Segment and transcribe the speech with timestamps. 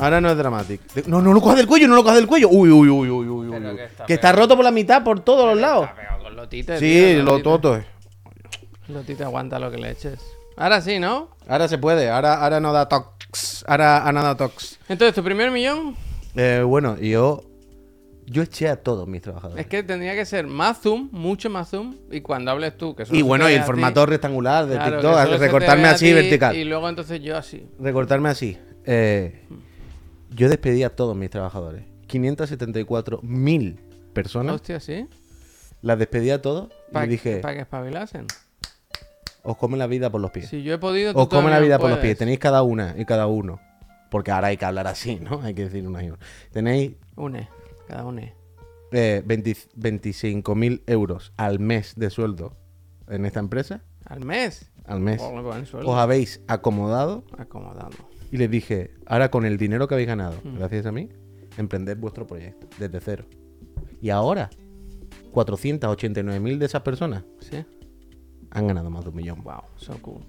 [0.00, 1.06] Ahora no es Dramatic.
[1.06, 2.48] No, no lo cojas del cuello, no lo cojas del cuello.
[2.48, 3.48] Uy, uy, uy, uy, uy.
[3.48, 3.76] Uy.
[3.76, 5.84] que está Que está roto por la mitad, por todos los lados.
[5.84, 7.42] Está pegado con lotite, Sí, tío, lo lotite.
[7.42, 7.84] toto es.
[8.88, 10.20] Lotite aguanta lo que le eches.
[10.56, 11.30] Ahora sí, ¿no?
[11.48, 13.64] Ahora se puede, ahora, ahora no da tox.
[13.66, 14.78] Ahora, ahora no da tox.
[14.88, 15.94] Entonces, tu primer millón
[16.34, 17.44] Eh, bueno, yo.
[18.26, 19.60] Yo eché a todos mis trabajadores.
[19.60, 21.96] es que tendría que ser más zoom, mucho más zoom.
[22.12, 25.40] Y cuando hables tú, que Y bueno, y el ti, formato rectangular de claro, TikTok,
[25.40, 26.54] recortarme así ti vertical.
[26.56, 27.66] Y luego entonces yo así.
[27.80, 28.56] Recortarme así.
[28.84, 29.42] Eh,
[30.30, 31.84] yo despedí a todos mis trabajadores.
[32.08, 33.76] 574.000
[34.12, 34.54] personas.
[34.56, 35.06] Hostia, ¿sí?
[35.82, 38.26] Las despedí a todos y Para dije, que espabilasen.
[39.42, 40.48] os come la vida por los pies.
[40.48, 42.18] Si yo he podido, os come la vida por los pies.
[42.18, 43.60] Tenéis cada una y cada uno.
[44.10, 45.40] Porque ahora hay que hablar así, ¿no?
[45.42, 46.18] Hay que decir una y una.
[46.52, 47.48] Tenéis Une,
[47.86, 48.34] cada une.
[48.92, 52.56] eh, 20 25.000 euros al mes de sueldo
[53.08, 53.82] en esta empresa.
[54.04, 54.70] ¿Al mes?
[54.84, 55.22] Al mes.
[55.22, 57.90] Os habéis acomodado Acomodado.
[58.30, 60.56] Y les dije, ahora con el dinero que habéis ganado, Mm.
[60.58, 61.08] gracias a mí,
[61.56, 63.24] emprended vuestro proyecto desde cero.
[64.00, 64.50] Y ahora,
[65.32, 67.64] 489.000 de esas personas ¿Sí?
[68.50, 69.42] han ganado más de un millón.
[69.42, 70.22] Wow, so cool.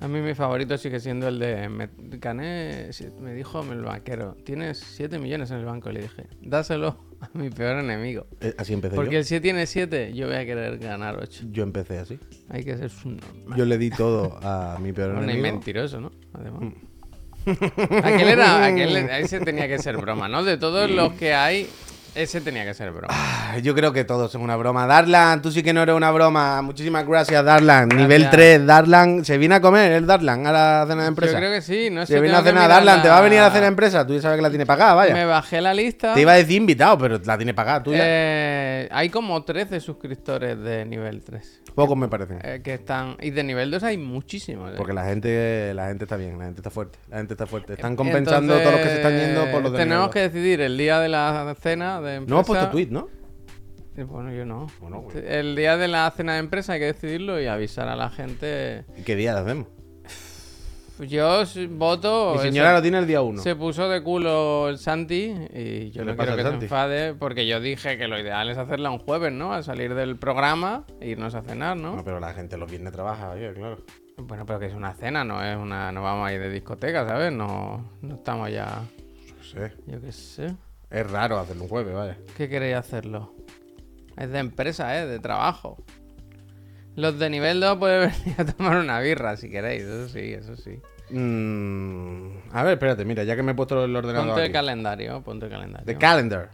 [0.00, 1.68] A mí mi favorito sigue siendo el de.
[1.68, 2.90] Me gané.
[2.92, 5.90] si- Me dijo el banquero: Tienes 7 millones en el banco.
[5.92, 8.26] Le dije: Dáselo a mi peor enemigo.
[8.40, 9.18] Eh, Así empecé Porque yo.
[9.18, 11.44] el 7 tiene 7, yo voy a querer ganar 8.
[11.50, 12.18] Yo empecé así.
[12.48, 13.58] Hay que ser subnormal.
[13.58, 15.42] Yo le di todo a mi peor enemigo.
[15.42, 16.12] mentiroso, ¿no?
[16.32, 16.72] Además.
[17.46, 18.64] Aquel era.
[18.64, 20.44] Aquel, ese tenía que ser broma, ¿no?
[20.44, 21.68] De todos los que hay,
[22.14, 23.08] ese tenía que ser broma.
[23.10, 24.86] Ah, Yo creo que todos son una broma.
[24.86, 26.60] Darlan, tú sí que no eres una broma.
[26.62, 27.88] Muchísimas gracias, Darlan.
[27.88, 28.30] Nivel Gracias.
[28.30, 29.24] 3, Darlan.
[29.24, 31.32] ¿Se viene a comer el Darlan a la cena de empresa?
[31.32, 32.14] Yo creo que sí, no sé.
[32.14, 33.02] Se viene a mirar Darlan.
[33.02, 34.06] ¿Te va a venir a la cena de empresa?
[34.06, 35.14] Tú ya sabes que la tiene pagada, vaya.
[35.14, 36.14] Me bajé la lista.
[36.14, 37.98] Te iba a decir invitado, pero la tiene pagada tú ya.
[38.02, 41.62] Eh, hay como 13 suscriptores de nivel 3.
[41.74, 42.40] Pocos me parecen.
[42.42, 43.16] eh, que están.
[43.20, 44.72] Y de nivel 2 hay muchísimos.
[44.72, 44.74] eh.
[44.76, 47.72] Porque la gente, la gente está bien, la gente está fuerte, la gente está fuerte.
[47.74, 50.60] Están compensando Entonces, todos los que se están yendo por los de Tenemos que decidir
[50.60, 52.30] el día de la cena de empresa.
[52.30, 53.08] No hemos puesto tweet, ¿no?
[54.06, 54.66] Bueno, yo no.
[54.80, 55.20] Bueno, bueno.
[55.20, 58.84] El día de la cena de empresa hay que decidirlo y avisar a la gente.
[58.96, 59.66] ¿Y qué día lo hacemos?
[61.00, 62.34] Yo voto.
[62.34, 63.40] Mi señora lo tiene el día 1.
[63.42, 67.14] Se puso de culo el Santi y yo ¿Qué le no quiero que se enfade
[67.14, 69.54] porque yo dije que lo ideal es hacerla un jueves, ¿no?
[69.54, 71.96] Al salir del programa e irnos a cenar, ¿no?
[71.96, 73.78] No, pero la gente los viernes trabaja, oye, claro.
[74.18, 75.90] Bueno, pero que es una cena, no es una.
[75.90, 77.32] No vamos a ir de discoteca, ¿sabes?
[77.32, 78.82] No, no estamos ya.
[79.42, 79.72] Sé.
[79.86, 80.54] Yo qué sé.
[80.90, 82.18] Es raro hacerlo un jueves, vaya.
[82.36, 83.32] ¿Qué queréis hacerlo?
[84.16, 85.06] Es de empresa, ¿eh?
[85.06, 85.82] De trabajo.
[86.96, 90.56] Los de nivel 2 pueden venir a tomar una birra si queréis, eso sí, eso
[90.56, 90.80] sí.
[91.10, 94.52] Mm, a ver, espérate, mira, ya que me he puesto el ordenador Ponte el aquí.
[94.52, 95.86] calendario, ponte el calendario.
[95.86, 96.50] The calendar.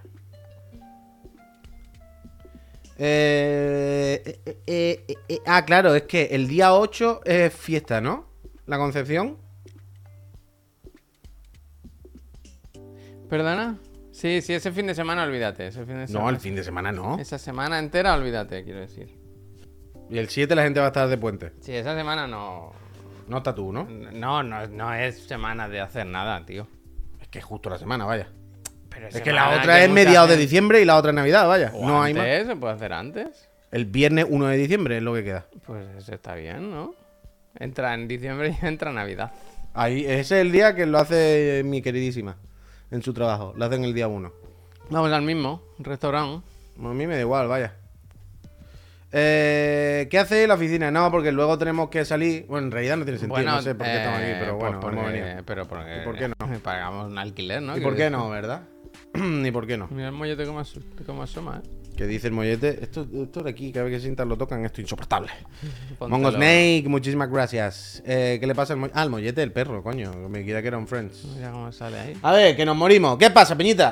[2.99, 8.27] Eh, eh, eh, eh, ah, claro, es que el día 8 es fiesta, ¿no?
[8.67, 9.37] La Concepción.
[13.29, 13.79] ¿Perdona?
[14.17, 15.67] Sí, sí, ese fin de semana olvídate.
[15.67, 16.25] Ese fin de semana.
[16.25, 17.19] No, el fin de semana no.
[17.19, 19.15] Esa semana entera olvídate, quiero decir.
[20.09, 21.53] Y el 7 la gente va a estar de puente.
[21.61, 22.73] Sí, esa semana no.
[23.29, 23.85] No está tú, ¿no?
[23.85, 26.67] No, no, no es semana de hacer nada, tío.
[27.21, 28.29] Es que es justo la semana, vaya.
[28.89, 31.71] Pero Es que la otra es mediados de diciembre y la otra es Navidad, vaya.
[31.79, 32.25] No hay más.
[32.25, 33.51] ¿Se puede hacer antes?
[33.71, 35.47] El viernes 1 de diciembre es lo que queda.
[35.67, 36.95] Pues eso está bien, ¿no?
[37.59, 39.33] Entra en diciembre y entra Navidad.
[39.75, 42.39] Ahí, ese es el día que lo hace mi queridísima
[42.97, 43.53] en su trabajo.
[43.57, 44.33] Lo hacen el día 1.
[44.91, 46.45] Vamos al mismo restaurante.
[46.79, 47.75] A mí me da igual, vaya.
[49.13, 50.91] Eh, ¿Qué hace la oficina?
[50.91, 52.45] No, porque luego tenemos que salir.
[52.49, 54.61] Bueno, en realidad no tiene sentido, no sé por qué estamos aquí, eh, pero pues
[54.63, 55.43] bueno, porque- hemos venido.
[55.47, 56.35] Pero porque, ¿Y por qué no?
[56.63, 57.77] Pagamos un alquiler, ¿no?
[57.77, 58.63] ¿Y por qué no, verdad?
[59.47, 59.89] ¿Y por qué no?
[59.91, 60.63] Mira el mollete como,
[61.07, 61.69] como asoma, ¿eh?
[61.97, 64.81] Que dice el mollete, esto, esto de aquí, cada vez que sientas lo tocan, esto
[64.81, 65.31] es insoportable.
[66.01, 68.03] Mongo Snake, muchísimas gracias.
[68.05, 68.99] Eh, ¿Qué le pasa al mollete?
[68.99, 70.13] Ah, el mollete, el perro, coño.
[70.29, 71.25] Me quería que era un Friends.
[71.35, 72.19] Mira cómo sale ahí.
[72.23, 73.17] A ver, que nos morimos.
[73.17, 73.91] ¿Qué pasa, Peñita?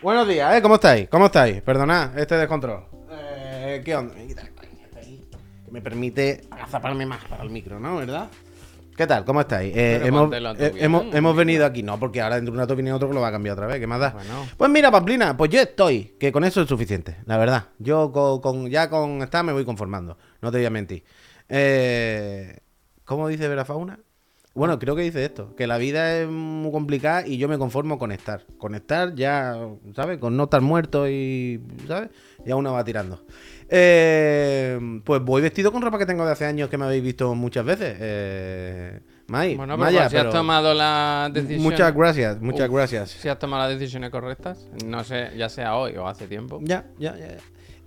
[0.00, 0.62] Buenos días, ¿eh?
[0.62, 1.08] ¿Cómo estáis?
[1.08, 1.60] ¿Cómo estáis?
[1.62, 2.84] Perdonad este descontrol.
[3.10, 4.14] Eh, ¿Qué onda?
[5.70, 7.96] Me permite agazaparme más para el micro, ¿no?
[7.96, 8.28] ¿Verdad?
[8.96, 9.24] ¿Qué tal?
[9.24, 9.74] ¿Cómo estáis?
[9.76, 11.14] Eh, hemos eh, hemos, ¿no?
[11.16, 13.28] hemos venido aquí, no, porque ahora dentro de un rato viene otro que lo va
[13.28, 13.80] a cambiar otra vez.
[13.80, 14.10] ¿Qué más da?
[14.10, 14.46] Bueno.
[14.56, 17.64] Pues mira, Pamplina, pues yo estoy, que con eso es suficiente, la verdad.
[17.78, 21.02] Yo con, con- ya con esta me voy conformando, no te voy a mentir.
[21.48, 22.58] Eh,
[23.04, 23.98] ¿Cómo dice Verafauna?
[24.54, 27.98] Bueno, creo que dice esto, que la vida es muy complicada y yo me conformo
[27.98, 28.44] con estar.
[28.56, 29.56] Con estar ya,
[29.96, 30.18] ¿sabes?
[30.18, 32.10] Con no estar muerto y, ¿sabes?
[32.46, 33.24] Ya uno va tirando.
[33.76, 37.34] Eh, pues voy vestido con ropa que tengo de hace años que me habéis visto
[37.34, 37.96] muchas veces.
[37.98, 41.62] Eh, Mai, Bueno, pero Maya, si has tomado las decisiones.
[41.62, 43.10] Muchas gracias, muchas Uf, gracias.
[43.10, 46.60] Si has tomado las decisiones correctas, no sé, ya sea hoy o hace tiempo.
[46.62, 47.28] Ya, ya, ya.
[47.28, 47.36] ya.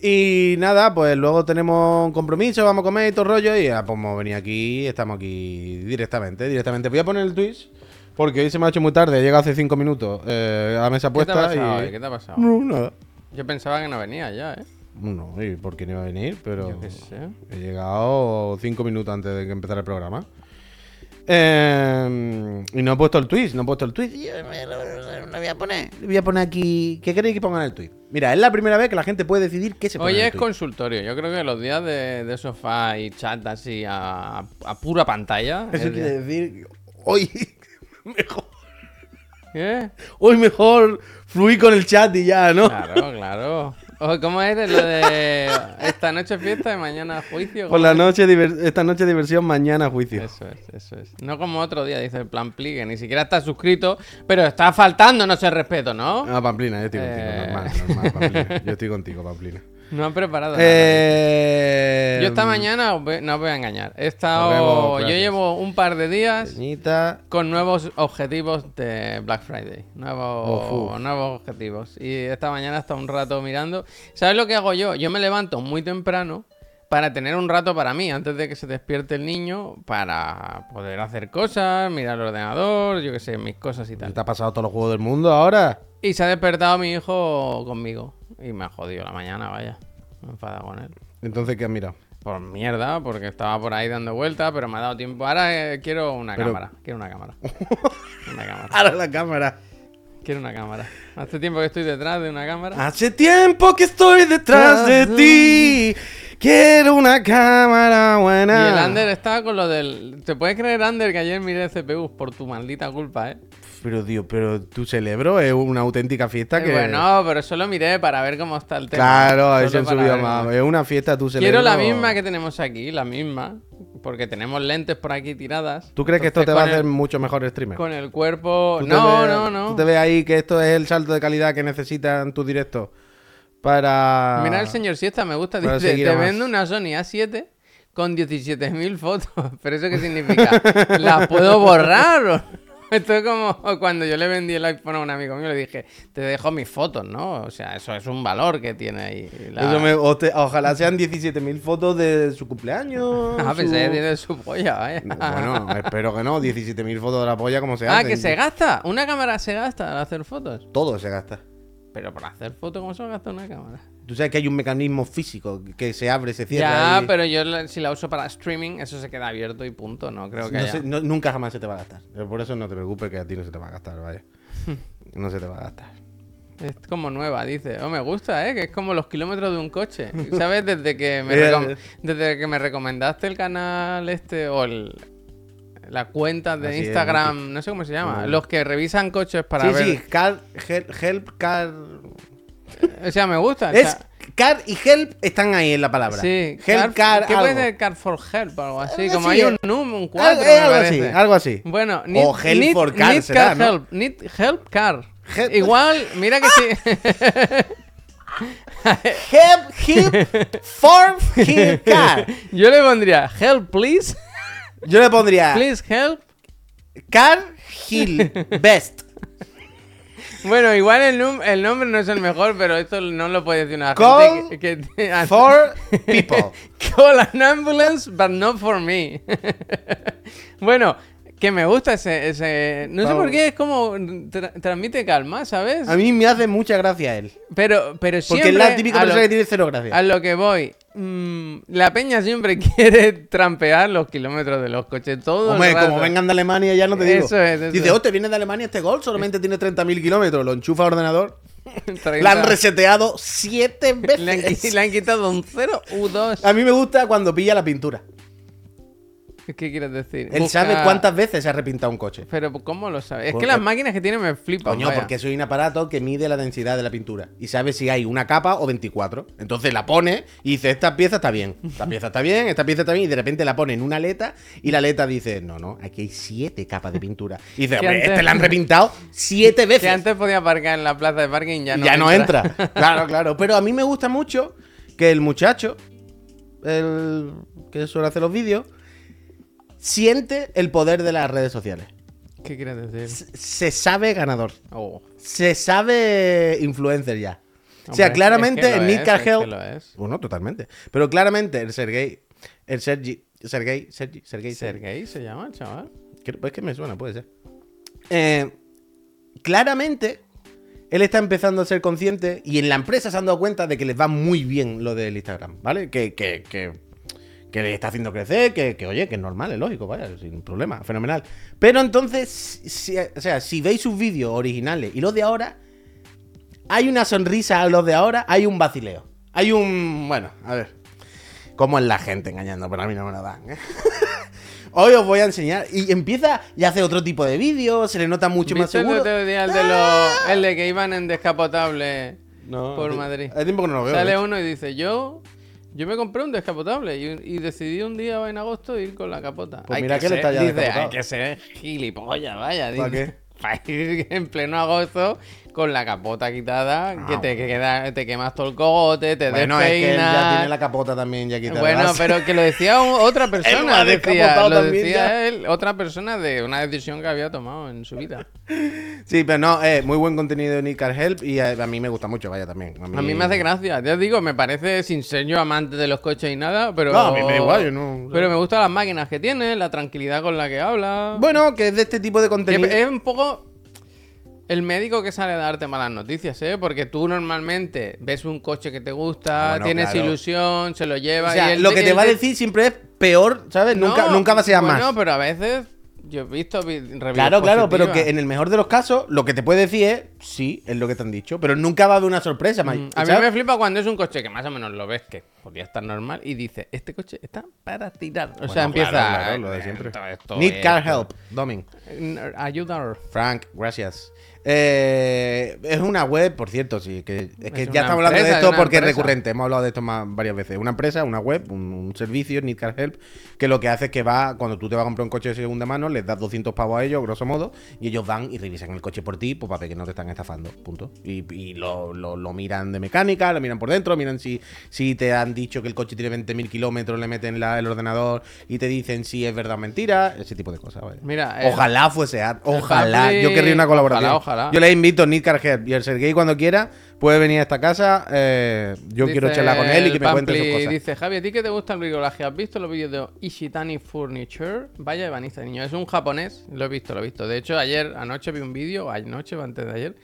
[0.02, 3.56] Y nada, pues luego tenemos un compromiso, vamos a comer y todo rollo.
[3.56, 6.90] Y ya, pues hemos venido aquí, estamos aquí directamente, directamente.
[6.90, 7.70] Voy a poner el Twitch
[8.16, 10.82] Porque hoy se me ha hecho muy tarde, he llegado hace cinco minutos eh, a
[10.82, 11.92] la mesa ¿Qué te ha puesta pasado y...
[11.92, 12.38] ¿Qué te ha pasado?
[12.40, 12.94] No, nada.
[13.32, 14.66] Yo pensaba que no venía ya, ¿eh?
[15.02, 16.38] No, ¿y por qué no iba a venir?
[16.44, 17.16] Pero Yo qué sé.
[17.52, 20.26] he llegado cinco minutos antes de que empezara el programa.
[21.30, 24.10] Eh, y no he puesto el tweet, no he puesto el tweet.
[24.10, 25.90] Yo me lo, lo voy a poner.
[26.00, 27.02] Le voy a poner aquí.
[27.04, 27.92] ¿Qué queréis que ponga en el tweet?
[28.12, 30.22] Mira, es la primera vez que la gente puede decidir qué se pone Hoy en
[30.22, 30.42] el es tuit.
[30.42, 31.02] consultorio.
[31.02, 35.68] Yo creo que los días de, de sofá y chat así a, a pura pantalla.
[35.74, 36.68] Eso es día- quiere decir
[37.04, 37.30] hoy
[38.06, 38.46] mejor,
[39.54, 39.90] ¿Qué?
[40.20, 42.70] hoy mejor fluir con el chat y ya, ¿no?
[42.70, 43.76] Claro, claro.
[44.00, 45.50] O, ¿Cómo es de lo de
[45.82, 47.68] esta noche fiesta y mañana juicio?
[47.68, 47.98] Por ¿Cómo la es?
[47.98, 48.28] noche
[48.68, 50.22] esta noche diversión, mañana juicio.
[50.22, 51.14] Eso es, eso es.
[51.22, 53.98] No como otro día, dice el plan pli, que ni siquiera está suscrito,
[54.28, 56.26] pero está faltando, no se respeto, ¿no?
[56.30, 57.48] Ah, Pamplina, yo estoy contigo, Eh.
[57.48, 58.62] normal, normal, Pamplina.
[58.64, 59.62] Yo estoy contigo, Pamplina.
[59.92, 60.64] No han preparado nada.
[60.66, 64.50] Eh, Yo esta mañana, os no os voy a engañar, he estado...
[64.50, 65.20] Nos vemos, yo gracias.
[65.20, 67.22] llevo un par de días Peñita.
[67.30, 69.86] con nuevos objetivos de Black Friday.
[69.96, 71.96] Nuevos, nuevos objetivos.
[72.00, 73.86] Y esta mañana he estado un rato mirando.
[74.14, 74.96] ¿Sabes lo que hago yo?
[74.96, 76.46] Yo me levanto muy temprano
[76.90, 81.00] para tener un rato para mí, antes de que se despierte el niño, para poder
[81.02, 84.14] hacer cosas, mirar el ordenador, yo qué sé, mis cosas y tal.
[84.14, 85.80] ¿Te ha pasado todos los juegos del mundo ahora?
[86.02, 88.14] Y se ha despertado mi hijo conmigo.
[88.42, 89.78] Y me ha jodido la mañana, vaya.
[90.22, 90.92] Me he enfadado con él.
[91.22, 91.96] Entonces, ¿qué has mirado?
[92.24, 95.26] Por mierda, porque estaba por ahí dando vueltas, pero me ha dado tiempo.
[95.26, 96.72] Ahora eh, quiero una Pero- cámara.
[96.84, 97.36] Quiero una cámara.
[98.34, 98.70] una cámara.
[98.72, 99.58] Ahora la cámara.
[100.24, 100.86] Quiero una cámara.
[101.16, 102.86] Hace tiempo que estoy detrás de una cámara.
[102.86, 105.96] Hace tiempo que estoy detrás de ti.
[106.38, 108.68] Quiero una cámara buena.
[108.68, 110.22] Y el Ander estaba con lo del.
[110.26, 113.38] ¿Te puedes creer, Ander, que ayer miré CPU por tu maldita culpa, eh?
[113.90, 116.72] Pero, tío, pero tu cerebro es una auténtica fiesta Eh, que.
[116.74, 119.02] Bueno, pero solo miré para ver cómo está el tema.
[119.02, 120.54] claro, han para subido más.
[120.54, 121.62] Es una fiesta tu cerebro.
[121.62, 123.56] Quiero la misma que tenemos aquí, la misma.
[124.04, 125.92] Porque tenemos lentes por aquí tiradas.
[125.94, 127.78] ¿Tú crees que esto te va a hacer el- mucho mejor streamer?
[127.78, 128.78] Con el cuerpo.
[128.82, 129.68] ¿Tú te No, ves- no, no.
[129.70, 132.90] ¿Tú te ves ahí que esto es el salto de calidad que necesitan tus directos
[133.62, 134.42] para.
[134.44, 135.60] Mira el señor Siesta, me gusta.
[135.62, 136.26] Dice, te a más".
[136.26, 137.46] vendo una Sony A7
[137.94, 139.30] con 17.000 fotos.
[139.62, 140.62] ¿Pero eso qué significa?
[141.00, 142.44] ¿Las puedo borrar?
[142.92, 145.86] Esto es como cuando yo le vendí el iPhone a un amigo mío, le dije,
[146.14, 147.42] te dejo mis fotos, ¿no?
[147.42, 149.30] O sea, eso es un valor que tiene ahí.
[149.52, 153.36] la- Eso me- o te- ojalá sean 17.000 fotos de su cumpleaños.
[153.40, 155.02] Ah, su- pensé que tiene su polla, vaya.
[155.06, 156.40] Bueno, espero que no.
[156.40, 158.08] 17.000 fotos de la polla, como se ah, hacen.
[158.08, 158.82] que se gasta.
[158.86, 160.68] Una cámara se gasta al hacer fotos.
[160.74, 161.40] Todo se gasta.
[161.94, 163.80] Pero para hacer fotos, ¿cómo se gasta una cámara?
[164.08, 166.98] Tú sabes que hay un mecanismo físico que se abre, se cierra.
[166.98, 169.72] Ya, y- pero yo la- si la uso para streaming, eso se queda abierto y
[169.72, 170.10] punto.
[170.12, 170.82] No creo que No haya...
[170.82, 172.02] no- nunca jamás se te va a gastar.
[172.14, 174.00] Pero Por eso no te preocupes que a ti no se te va a gastar,
[174.00, 174.24] vaya.
[175.14, 175.92] No se te va a gastar.
[176.64, 177.78] Es como nueva, dice.
[177.82, 178.56] Oh, me gusta, ¿eh?
[178.56, 180.12] Que es como los kilómetros de un coche.
[180.38, 180.66] ¿Sabes?
[180.66, 181.76] Desde que me, Eh, eh.
[182.02, 184.96] desde que me recomendaste el canal este o el...
[185.90, 188.26] La cuenta de Así es, Instagram, no sé cómo se llama.
[188.28, 189.86] Los que revisan coches para sí, ver.
[189.86, 191.72] sí, help, help, car.
[193.06, 193.70] O sea, me gusta.
[193.70, 194.00] o Es sea,
[194.36, 196.22] car y help están ahí en la palabra.
[196.22, 197.46] Sí, help, car, ¿Qué algo.
[197.46, 199.02] puede ser car for help o algo así?
[199.04, 199.58] Algo Como así, hay un eh.
[199.62, 201.62] número, un Algo, 4, eh, algo así, algo así.
[201.66, 203.66] Bueno, O help for car need será, car ¿no?
[203.66, 205.02] help, need help car.
[205.36, 206.94] Help- Igual, mira que sí.
[209.32, 212.28] Help, help, for, help, car.
[212.52, 214.16] Yo le pondría help please,
[214.86, 216.22] Yo le pondría please help.
[217.10, 217.40] car,
[217.90, 218.32] hill,
[218.62, 219.02] best.
[220.44, 223.62] Bueno, igual el, num- el nombre no es el mejor, pero esto no lo puede
[223.66, 225.74] decir una Call gente que, que- For
[226.06, 226.52] people.
[226.96, 229.22] Call an ambulance, but not for me.
[230.60, 230.96] bueno,
[231.40, 232.30] que me gusta ese...
[232.30, 232.88] ese...
[232.90, 233.96] No sé por qué, es como...
[233.96, 235.88] tra- transmite calma, ¿sabes?
[235.88, 237.32] A mí me hace mucha gracia él.
[237.54, 238.50] Pero, pero Porque siempre...
[238.50, 239.96] es la típica persona lo- que tiene cero gracia.
[239.96, 240.74] A lo que voy.
[240.96, 245.24] mm, la peña siempre quiere trampear los kilómetros de los coches.
[245.24, 247.26] Todo el Hombre, como vengan de Alemania, ya no te digo.
[247.26, 250.44] Eso es, eso Dice, oh, te viene de Alemania este gol, solamente tiene 30.000 kilómetros.
[250.44, 251.40] Lo enchufa al ordenador.
[251.86, 252.18] 30.
[252.24, 254.74] La han reseteado siete Le han, veces.
[254.74, 256.46] le han quitado un 0 u 2.
[256.46, 258.02] A mí me gusta cuando pilla la pintura.
[259.56, 260.30] ¿Qué quieres decir?
[260.32, 262.26] Él Busca- sabe cuántas veces se ha repintado un coche.
[262.30, 263.28] Pero ¿cómo lo sabe?
[263.28, 264.74] Es Porque- que las máquinas que tiene me flipan.
[264.76, 265.00] Coño, vaya.
[265.00, 268.06] porque soy un aparato que mide la densidad de la pintura y sabe si hay
[268.06, 269.28] una capa o 24.
[269.40, 272.82] Entonces la pone y dice, esta pieza está bien, esta pieza está bien, esta pieza
[272.82, 275.58] está bien, y de repente la pone en una aleta y la aleta dice, no,
[275.60, 277.40] no, aquí hay siete capas de pintura.
[277.58, 279.82] Y dice, hombre, antes- este la han repintado siete veces.
[279.84, 282.44] Que antes podía aparcar en la plaza de parking ya no ya no entra.
[282.74, 283.38] Claro, claro.
[283.38, 284.56] Pero a mí me gusta mucho
[284.98, 285.78] que el muchacho,
[286.64, 287.32] el
[287.72, 288.66] que suele hacer los vídeos,
[289.78, 291.88] siente el poder de las redes sociales.
[292.44, 293.28] ¿Qué quieres decir?
[293.38, 294.52] Se- sabe ganador.
[294.72, 295.02] Oh.
[295.18, 297.42] Se sabe influencer ya.
[297.90, 299.54] o sea, claramente es que Nick es, Cargel.
[299.54, 299.94] es que es.
[299.98, 300.68] Bueno, totalmente.
[300.92, 302.20] Pero claramente el Sergey.
[302.66, 303.24] El Sergi.
[303.44, 303.88] Sergey.
[303.92, 304.22] Sergi.
[304.24, 304.54] Sergey.
[304.56, 305.92] ¿Sergey se llama chaval?
[306.40, 307.26] Pues que me suena, puede ser.
[308.10, 308.50] eh,
[309.42, 310.20] claramente
[310.90, 313.78] él está empezando a ser consciente y en la empresa se han dado cuenta de
[313.78, 315.90] que les va muy bien lo del Instagram, ¿vale?
[315.90, 316.72] Que, que, que,
[317.52, 320.42] que le está haciendo crecer, que, que, oye, que es normal, es lógico, vaya, sin
[320.42, 321.24] problema, fenomenal.
[321.60, 325.58] Pero entonces, si, o sea, si veis sus vídeos originales y los de ahora,
[326.70, 329.08] hay una sonrisa a los de ahora, hay un vacileo.
[329.34, 330.08] Hay un.
[330.08, 330.76] Bueno, a ver.
[331.56, 332.70] ¿Cómo es la gente engañando?
[332.70, 333.58] Pero a mí no me lo dan, ¿eh?
[334.72, 335.66] Hoy os voy a enseñar.
[335.72, 338.84] Y empieza y hace otro tipo de vídeos, se le nota mucho más ¿Viste el
[338.84, 339.00] seguro.
[339.02, 343.32] otro día el de, los, el de que iban en descapotable No, por Madrid?
[343.34, 343.96] Hace tiempo que no lo veo.
[343.96, 345.24] Sale uno y dice, yo...
[345.78, 349.22] Yo me compré un descapotable y, y decidí un día en agosto ir con la
[349.22, 349.62] capota.
[349.64, 352.72] Pues mira que él ser- está ya dice, hay que ser gilipollas, vaya.
[352.76, 353.06] ¿Para dice.
[353.06, 353.28] qué?
[353.42, 355.20] Para ir en pleno agosto
[355.58, 359.32] con la capota quitada, que Ah, te, que queda, te quemas todo el cogote, te
[359.32, 360.30] Bueno, es que él ya despeinas.
[360.36, 361.60] tiene la capota también ya quitada.
[361.62, 366.44] Bueno, pero que lo decía un- otra persona, decía, lo decía él, otra persona de
[366.44, 368.28] una decisión que había tomado en su vida.
[369.06, 371.88] Sí, pero no, eh, muy buen contenido de Nick Help y a, a mí me
[371.90, 372.74] gusta mucho, vaya, también.
[372.82, 375.88] A mí me hace gracia, ya os digo, me parece sin ser yo amante de
[375.88, 376.92] los coches y nada, pero...
[376.94, 379.56] No, a mí me da igual, yo no- Pero me gustan las máquinas que tiene,
[379.56, 381.16] la tranquilidad con la que habla.
[381.20, 382.66] Bueno, que es de este tipo de Que contenido.
[382.70, 383.46] es un poco
[384.48, 386.58] el médico que sale a darte malas noticias, ¿eh?
[386.58, 390.08] Porque tú normalmente ves un coche que te gusta, Ah, bueno, tienes claro.
[390.08, 392.74] ilusión, se lo lleva o sea, y lo que te va a decir siempre es
[392.98, 393.76] peor, ¿sabes?
[393.78, 394.94] nunca, No, nunca va a ser bueno, más.
[394.96, 395.66] pero a veces
[396.10, 399.06] yo he visto vi- reviews Claro, claro, pero que en el mejor de los casos,
[399.10, 401.88] lo que te puede decir es sí, es lo que te han dicho, pero nunca
[401.88, 404.22] va a haber una sorpresa, Mike, Mm, A mí me flipa cuando es un coche
[404.22, 407.44] que más o menos lo ves que podría estar normal y dice, este coche está
[407.64, 408.34] para tirar.
[408.42, 408.90] O sea, empieza...
[408.92, 409.88] claro, claro, lo de siempre.
[409.90, 411.66] esto- esto Need es- car help, Domin.
[411.88, 412.98] Eh, Ayudar.
[413.12, 414.12] Frank, gracias.
[414.50, 418.32] Eh, es una web, por cierto, sí, que, es que Es ya estamos hablando de
[418.34, 419.30] esto porque es recurrente.
[419.30, 420.58] Hemos hablado de esto más, varias veces.
[420.58, 422.96] Una empresa, una web, un, un servicio, Need Car Help,
[423.38, 425.30] que lo que hace es que va, cuando tú te vas a comprar un coche
[425.30, 428.38] de segunda mano, les das 200 pavos a ellos, grosso modo, y ellos van y
[428.38, 430.90] revisan el coche por ti, pues para ver que no te están estafando, punto.
[431.04, 434.96] Y, y lo, lo- lo miran de mecánica, lo miran por dentro, miran si, si
[434.96, 438.58] te han dicho que el coche tiene 20.000 kilómetros, le meten la- el ordenador y
[438.58, 440.82] te dicen si es verdad o mentira, ese tipo de cosas.
[440.82, 441.00] vaya.
[441.04, 443.14] Mira, eh, Ojalá fuese ojalá.
[443.14, 444.12] Yo querría una colaboración.
[444.12, 444.52] ojalá, ojalá.
[444.52, 447.60] Yo le invito a Nick Carger y el Sergey cuando quiera puede venir a esta
[447.60, 448.06] casa.
[448.12, 450.70] eh, yo Dice quiero charlar con él y que me cuente sus cosas.
[450.70, 452.24] Dice, Javi, ¿a ti que te gusta el bricolaje?
[452.24, 454.68] ¿Has visto los vídeos de Ishitani Furniture?
[454.78, 455.64] Vaya ebanista, niño.
[455.64, 456.46] Es un japonés.
[456.52, 457.28] Lo he visto, lo he visto.
[457.28, 459.96] De hecho, ayer, anoche vi un vídeo, anoche o antes de ayer,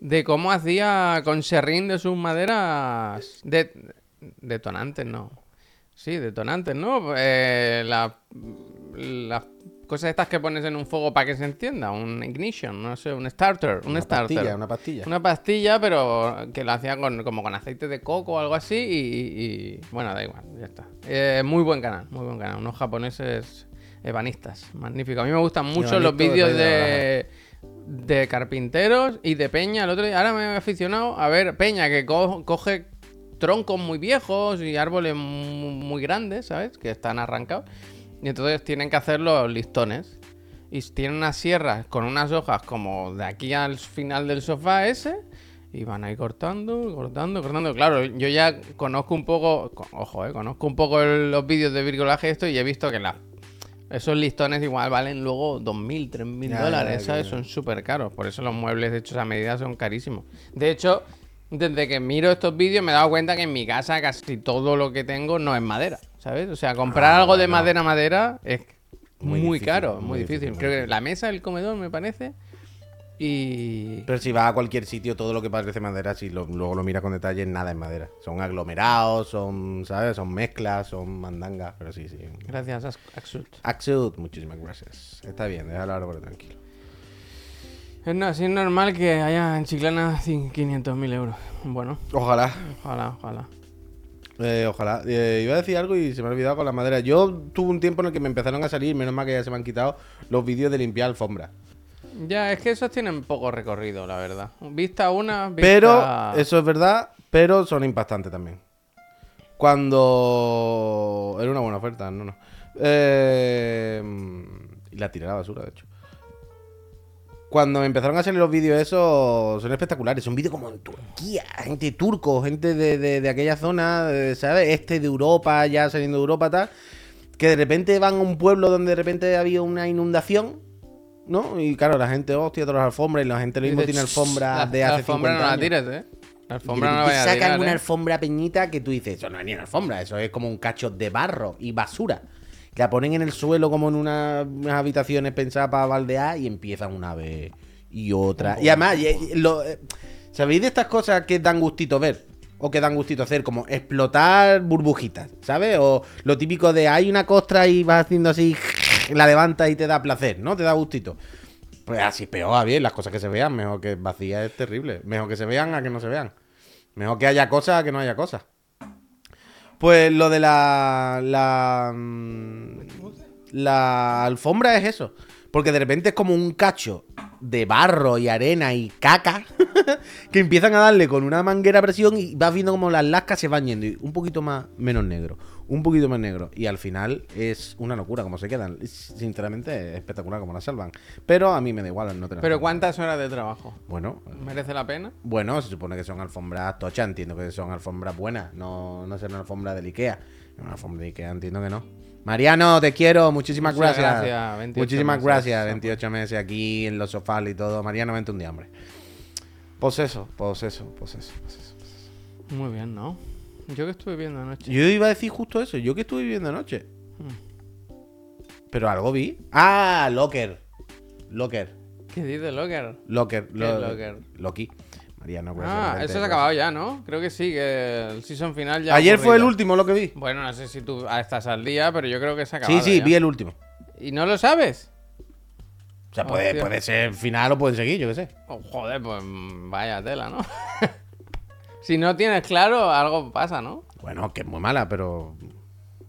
[0.00, 3.72] de cómo hacía con serrín de sus maderas de,
[4.40, 5.30] detonantes, no.
[5.94, 7.12] Sí, detonantes, ¿no?
[7.16, 8.18] Eh, la-
[8.94, 9.44] las
[9.88, 13.12] cosas estas que pones en un fuego para que se encienda, un ignition, no sé,
[13.12, 14.36] un starter, un Una starter.
[14.36, 15.02] pastilla, una pastilla.
[15.06, 18.76] Una pastilla, pero que lo hacía con, como con aceite de coco o algo así.
[18.76, 20.86] Y, bueno, da igual, ya está.
[21.08, 22.58] Eh, muy buen canal, muy buen canal.
[22.58, 23.66] Unos japoneses
[24.04, 24.70] ebanistas.
[24.74, 25.22] Magnífico.
[25.22, 27.26] A mí me gustan mucho los vídeos de
[27.86, 29.84] de, carpinteros y de Peña.
[29.84, 32.84] El otro día, ahora me he aficionado a ver Peña que co- coge
[33.38, 36.76] troncos muy viejos y árboles mu- muy grandes, ¿sabes?
[36.78, 37.64] Que están arrancados.
[38.22, 40.18] Y entonces tienen que hacer los listones.
[40.70, 45.16] Y tienen unas sierras con unas hojas como de aquí al final del sofá ese.
[45.72, 47.74] Y van ahí cortando, cortando, cortando.
[47.74, 51.72] Claro, yo ya conozco un poco, co- ojo, eh, conozco un poco el- los vídeos
[51.72, 53.16] de bricolaje esto y he visto que la,
[53.90, 57.26] esos listones igual valen luego 2.000, 3.000 Ya, ya, dólares, ya, ¿sabes?
[57.26, 58.12] Son súper caros.
[58.14, 60.24] Por eso los muebles hechos a medida son carísimos.
[60.54, 61.02] De hecho,
[61.50, 64.76] desde que miro estos vídeos me he dado cuenta que en mi casa casi todo
[64.76, 65.98] lo que tengo no es madera,
[66.28, 66.48] ¿sabes?
[66.50, 67.52] O sea, comprar Ah, algo de bueno.
[67.52, 68.60] madera madera es
[69.20, 70.52] muy, Muy difícil, caro, muy muy difícil.
[70.56, 72.34] Creo que la mesa, el comedor, me parece.
[73.18, 74.02] Y.
[74.02, 76.84] Pero si vas a cualquier sitio, todo lo que parece madera, si lo- luego lo
[76.84, 78.08] miras con detalle, nada es madera.
[78.22, 80.14] Son aglomerados, son, ¿sabes?
[80.16, 82.18] Son mezclas, son mandangas, pero sí, sí.
[82.46, 83.46] Gracias, As- Axut.
[83.64, 85.20] Axud, muchísimas gracias.
[85.24, 86.56] Está bien, déjalo por tranquilo.
[88.06, 91.34] No, sí es normal que haya en Chiclana 500.000 euros.
[91.64, 92.52] Bueno, Ojalá.
[92.84, 93.48] ojalá, ojalá.
[94.38, 95.02] Eh, ojalá.
[95.06, 97.00] Eh, iba a decir algo y se me ha olvidado con la madera.
[97.00, 99.42] Yo tuve un tiempo en el que me empezaron a salir, menos mal que ya
[99.42, 99.96] se me han quitado,
[100.30, 101.50] los vídeos de limpiar alfombra.
[102.26, 104.50] Ya, es que esos tienen poco recorrido, la verdad.
[104.60, 105.62] Vista una, vista...
[105.62, 108.58] Pero, eso es verdad, pero son impactantes también.
[109.56, 111.36] Cuando...
[111.40, 112.36] Era una buena oferta, no, no.
[112.80, 114.02] Eh,
[114.90, 115.84] Y la tiré a la basura, de hecho.
[117.50, 120.22] Cuando me empezaron a salir los vídeos esos, son espectaculares.
[120.22, 124.68] Son vídeos como en Turquía, gente turco, gente de, de- de aquella zona, de, ¿sabes?
[124.68, 126.70] Este de Europa, ya saliendo de Europa, tal.
[127.38, 130.60] Que de repente van a un pueblo donde de repente había una inundación,
[131.26, 131.58] ¿no?
[131.58, 134.58] Y claro, la gente, hostia, todas las alfombras, y la gente lo mismo tiene alfombras
[134.58, 135.60] la- de la hace alfombra 50 no la años.
[135.62, 136.06] tires, ¿eh?
[136.48, 137.72] La Y alfombra de no la repente vayas a sacan tirar, una ¿eh?
[137.72, 140.58] alfombra peñita que tú dices, eso no es ni una alfombra, eso es como un
[140.58, 142.20] cacho de barro y basura.
[142.78, 146.94] La ponen en el suelo como en una- unas habitaciones pensadas para baldear y empiezan
[146.94, 147.52] una vez
[147.90, 148.56] y otra.
[148.60, 148.96] Y además,
[149.34, 149.80] lo- eh,
[150.32, 152.26] ¿sabéis de estas cosas que dan gustito ver?
[152.58, 155.76] O que dan gustito hacer, como explotar burbujitas, ¿sabes?
[155.80, 158.56] O lo típico de hay una costra y vas haciendo así,
[159.12, 160.56] la levantas y te da placer, ¿no?
[160.56, 161.16] Te da gustito.
[161.84, 165.00] Pues así peor, bien, las cosas que se vean, mejor que vacía es terrible.
[165.04, 166.32] Mejor que se vean a que no se vean.
[166.94, 168.44] Mejor que haya cosas a que no haya cosas.
[169.78, 171.20] Pues lo de la.
[171.22, 171.92] La.
[171.94, 172.80] mm,
[173.52, 175.14] La alfombra es eso.
[175.50, 177.06] Porque de repente es como un cacho
[177.40, 179.44] de barro y arena y caca
[180.32, 183.48] que empiezan a darle con una manguera presión y vas viendo como las lascas se
[183.48, 183.86] van yendo.
[183.86, 185.38] Y un poquito más, menos negro.
[185.68, 186.50] Un poquito más negro.
[186.54, 188.78] Y al final es una locura como se quedan.
[188.80, 190.90] Es, Sinceramente es espectacular como la salvan.
[191.26, 192.40] Pero a mí me da igual no tener.
[192.42, 193.74] Pero ¿cuántas horas de trabajo?
[193.86, 195.12] Bueno, ¿Merece la pena?
[195.22, 199.36] bueno, se supone que son alfombras tochas, entiendo que son alfombras buenas, no, no serán
[199.40, 200.18] alfombras del Ikea.
[200.58, 201.82] Una alfombra de Ikea entiendo que no.
[202.24, 204.22] Mariano, te quiero, muchísimas Muchas gracias.
[204.26, 205.24] gracias, 28 muchísimas meses.
[205.26, 207.82] gracias, 28 meses aquí en los sofás y todo.
[207.82, 208.68] Mariano, vente un día, hombre.
[209.78, 211.74] Pues eso, pues eso, pues eso, pues eso.
[212.56, 213.16] Muy bien, ¿no?
[213.68, 214.72] Yo que estuve viendo anoche.
[214.72, 216.86] Yo iba a decir justo eso, yo que estuve viviendo anoche.
[217.18, 218.68] Hmm.
[218.70, 219.38] Pero algo vi.
[219.52, 220.62] Ah, Locker.
[221.30, 221.74] Locker.
[222.14, 222.98] ¿Qué dice Locker?
[223.06, 223.48] Locker.
[223.48, 224.18] ¿Qué Locker?
[224.36, 224.70] Loki.
[225.18, 225.78] Mariano, gracias.
[225.78, 227.02] Ah, eso se ha acabado ya, ¿no?
[227.04, 228.94] Creo que sí, que el season final ya.
[228.94, 230.12] Ayer fue el último lo que vi.
[230.14, 232.80] Bueno, no sé si tú estás al día, pero yo creo que se ha acabado.
[232.80, 233.04] Sí, sí, ya.
[233.04, 233.54] vi el último.
[234.00, 234.90] ¿Y no lo sabes?
[236.10, 238.28] O sea, puede, puede ser final o pueden seguir, yo qué sé.
[238.46, 240.38] Oh, joder, pues vaya tela, ¿no?
[241.88, 243.84] si no tienes claro, algo pasa, ¿no?
[244.02, 245.38] Bueno, que es muy mala, pero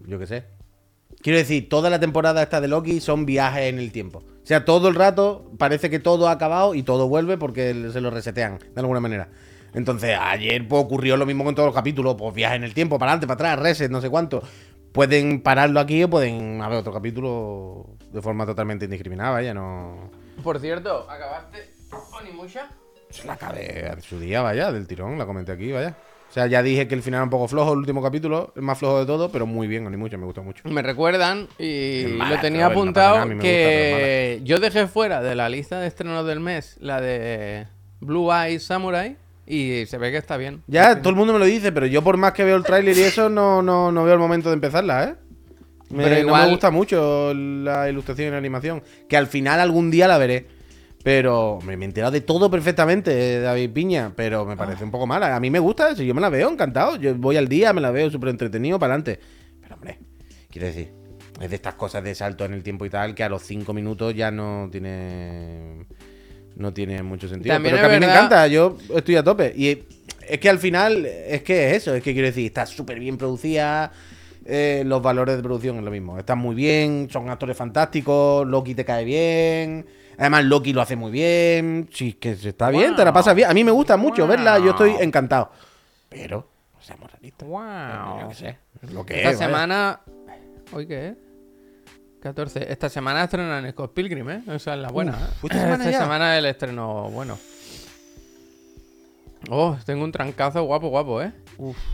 [0.05, 0.43] yo qué sé.
[1.21, 4.17] Quiero decir, toda la temporada esta de Loki son viajes en el tiempo.
[4.19, 8.01] O sea, todo el rato parece que todo ha acabado y todo vuelve porque se
[8.01, 9.29] lo resetean, de alguna manera.
[9.73, 12.99] Entonces, ayer pues, ocurrió lo mismo con todos los capítulos, pues viajes en el tiempo,
[12.99, 14.43] para adelante, para atrás, reset, no sé cuánto.
[14.91, 20.11] Pueden pararlo aquí o pueden haber otro capítulo de forma totalmente indiscriminada, vaya, no...
[20.43, 21.69] Por cierto, ¿acabaste
[22.19, 22.69] Onimusha?
[23.09, 25.95] Se la acabé en su día, vaya, del tirón, la comenté aquí, vaya.
[26.29, 28.61] O sea, ya dije que el final era un poco flojo, el último capítulo, el
[28.61, 30.61] más flojo de todo, pero muy bien, ni mucho, me gustó mucho.
[30.69, 35.79] Me recuerdan y mala, lo tenía apuntado gusta, que yo dejé fuera de la lista
[35.79, 37.65] de estrenos del mes la de
[37.99, 39.17] Blue Eyes Samurai
[39.47, 40.61] y se ve que está bien.
[40.67, 42.95] Ya, todo el mundo me lo dice, pero yo por más que veo el tráiler
[42.95, 45.15] y eso, no, no, no veo el momento de empezarla, ¿eh?
[45.89, 48.83] Me, Pero no me gusta mucho la ilustración y la animación.
[49.07, 50.45] Que al final algún día la veré.
[51.03, 54.91] Pero hombre, me he enterado de todo perfectamente, eh, David Piña, pero me parece un
[54.91, 55.33] poco mala.
[55.35, 56.97] A mí me gusta eso, yo me la veo encantado.
[56.97, 59.19] Yo voy al día, me la veo súper entretenido para adelante.
[59.61, 59.99] Pero hombre,
[60.49, 60.91] quiero decir,
[61.39, 63.73] es de estas cosas de salto en el tiempo y tal que a los cinco
[63.73, 65.85] minutos ya no tiene
[66.57, 67.55] no tiene mucho sentido.
[67.55, 69.53] También pero que a mí me encanta, yo estoy a tope.
[69.55, 69.85] Y
[70.27, 73.17] es que al final, es que es eso, es que quiero decir, está súper bien
[73.17, 73.93] producida.
[74.45, 76.17] eh, los valores de producción es lo mismo.
[76.17, 79.85] Están muy bien, son actores fantásticos, Loki te cae bien.
[80.19, 81.89] Además, Loki lo hace muy bien.
[81.93, 83.49] Sí, que está bien, te la pasas bien.
[83.49, 85.49] A mí me gusta mucho verla, yo estoy encantado.
[86.09, 87.47] Pero, no seamos realistas.
[87.47, 88.27] Wow.
[88.29, 88.57] qué sé,
[88.91, 89.37] lo que Esta es.
[89.37, 89.47] vaya.
[89.47, 90.01] semana.
[90.73, 91.15] ¿Hoy qué es?
[92.21, 92.69] 14.
[92.69, 94.43] Esta semana estrenan Scott Pilgrim, ¿eh?
[94.47, 95.13] Esa es la buena.
[95.41, 95.55] Uf, ¿eh?
[95.55, 97.37] ¿esta semana Esta semana el estreno bueno.
[99.49, 101.31] Oh, tengo un trancazo guapo, guapo, ¿eh?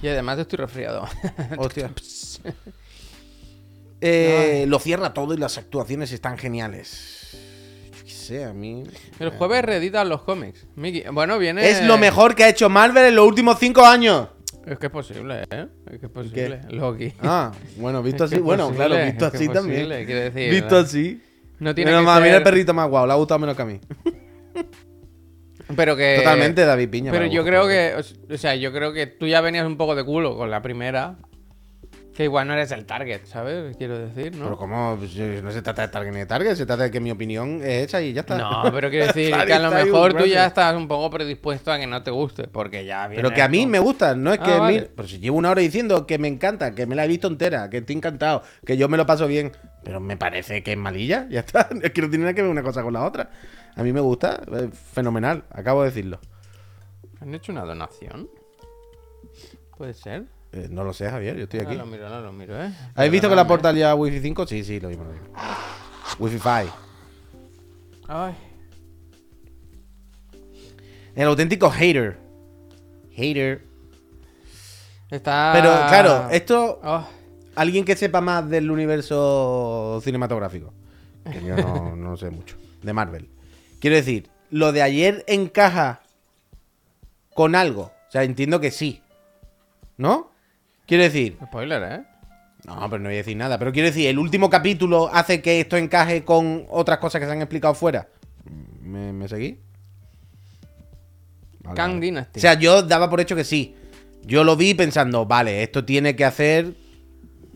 [0.01, 1.07] Y además estoy resfriado.
[1.57, 1.91] Hostia.
[4.01, 7.24] Eh, lo cierra todo y las actuaciones están geniales.
[8.27, 8.83] Qué sé, a mí.
[9.19, 10.65] El jueves reeditan los cómics.
[10.75, 11.69] Miki- Bueno, viene.
[11.69, 14.29] Es lo mejor que ha hecho Marvel en los últimos cinco años.
[14.65, 15.67] Es que es posible, ¿eh?
[15.91, 16.61] Es que es posible.
[16.69, 17.13] Loki.
[17.21, 19.51] Ah, bueno, visto Es que así, es bueno, posible, claro, visto es que así es
[19.53, 19.75] también.
[19.81, 20.81] posible, quiero decir, visto ¿no?
[20.81, 21.21] así.
[21.59, 23.55] No tiene Mira, que más, mira el ser- perrito más guau, le ha gustado menos
[23.55, 23.79] que a mí.
[25.75, 26.15] Pero que.
[26.17, 27.11] Totalmente David Piña.
[27.11, 27.93] Pero yo creo que.
[28.33, 31.17] O sea, yo creo que tú ya venías un poco de culo con la primera.
[32.15, 33.75] Que igual no eres el target, ¿sabes?
[33.75, 34.57] Quiero decir, Pero ¿no?
[34.57, 37.01] como pues, eh, no se trata de target ni de target, se trata de que
[37.01, 38.37] mi opinión es esa y ya está.
[38.37, 41.77] No, pero quiero decir que a lo mejor tú ya estás un poco predispuesto a
[41.77, 43.21] que no te guste, porque ya viene.
[43.21, 44.91] Pero que a mí con- me gusta, no es que Ah, a mí- vale.
[44.95, 47.69] Pero si llevo una hora diciendo que me encanta, que me la he visto entera,
[47.69, 49.51] que estoy encantado, que yo me lo paso bien,
[49.83, 51.67] pero me parece que es malilla, ya está.
[51.83, 53.29] Es que no tiene nada que ver una cosa con la otra.
[53.75, 56.19] A mí me gusta, es fenomenal, acabo de decirlo.
[57.19, 58.29] ¿Han hecho una donación?
[59.77, 60.23] ¿Puede ser?
[60.55, 61.77] Eh, no lo sé, Javier, yo estoy No aquí.
[61.77, 62.71] lo miro, no lo miro, ¿eh?
[62.95, 63.47] ¿Habéis visto que la Perdonadme.
[63.47, 64.47] portal ya Wi-Fi 5?
[64.47, 65.27] Sí, sí, lo mismo, lo mismo.
[66.19, 66.75] Wi-Fi 5.
[68.07, 68.33] Ay.
[71.15, 72.17] El auténtico hater.
[73.13, 73.63] Hater.
[75.09, 75.51] Está.
[75.53, 77.05] Pero claro, esto Oh,
[77.55, 80.73] alguien que sepa más del universo cinematográfico.
[81.31, 82.55] Que yo no, no sé mucho.
[82.81, 83.29] De Marvel.
[83.79, 86.01] Quiero decir, lo de ayer encaja
[87.33, 87.91] con algo.
[88.07, 89.01] O sea, entiendo que sí.
[89.97, 90.31] ¿No?
[90.85, 92.03] Quiero decir, spoiler, ¿eh?
[92.65, 93.59] No, pero no voy a decir nada.
[93.59, 97.31] Pero quiero decir, ¿el último capítulo hace que esto encaje con otras cosas que se
[97.31, 98.07] han explicado fuera?
[98.81, 99.59] ¿Me, me seguí?
[101.59, 102.05] Vale, Kang vale.
[102.05, 102.39] Dynasty.
[102.39, 103.75] O sea, yo daba por hecho que sí.
[104.23, 106.73] Yo lo vi pensando, vale, esto tiene que hacer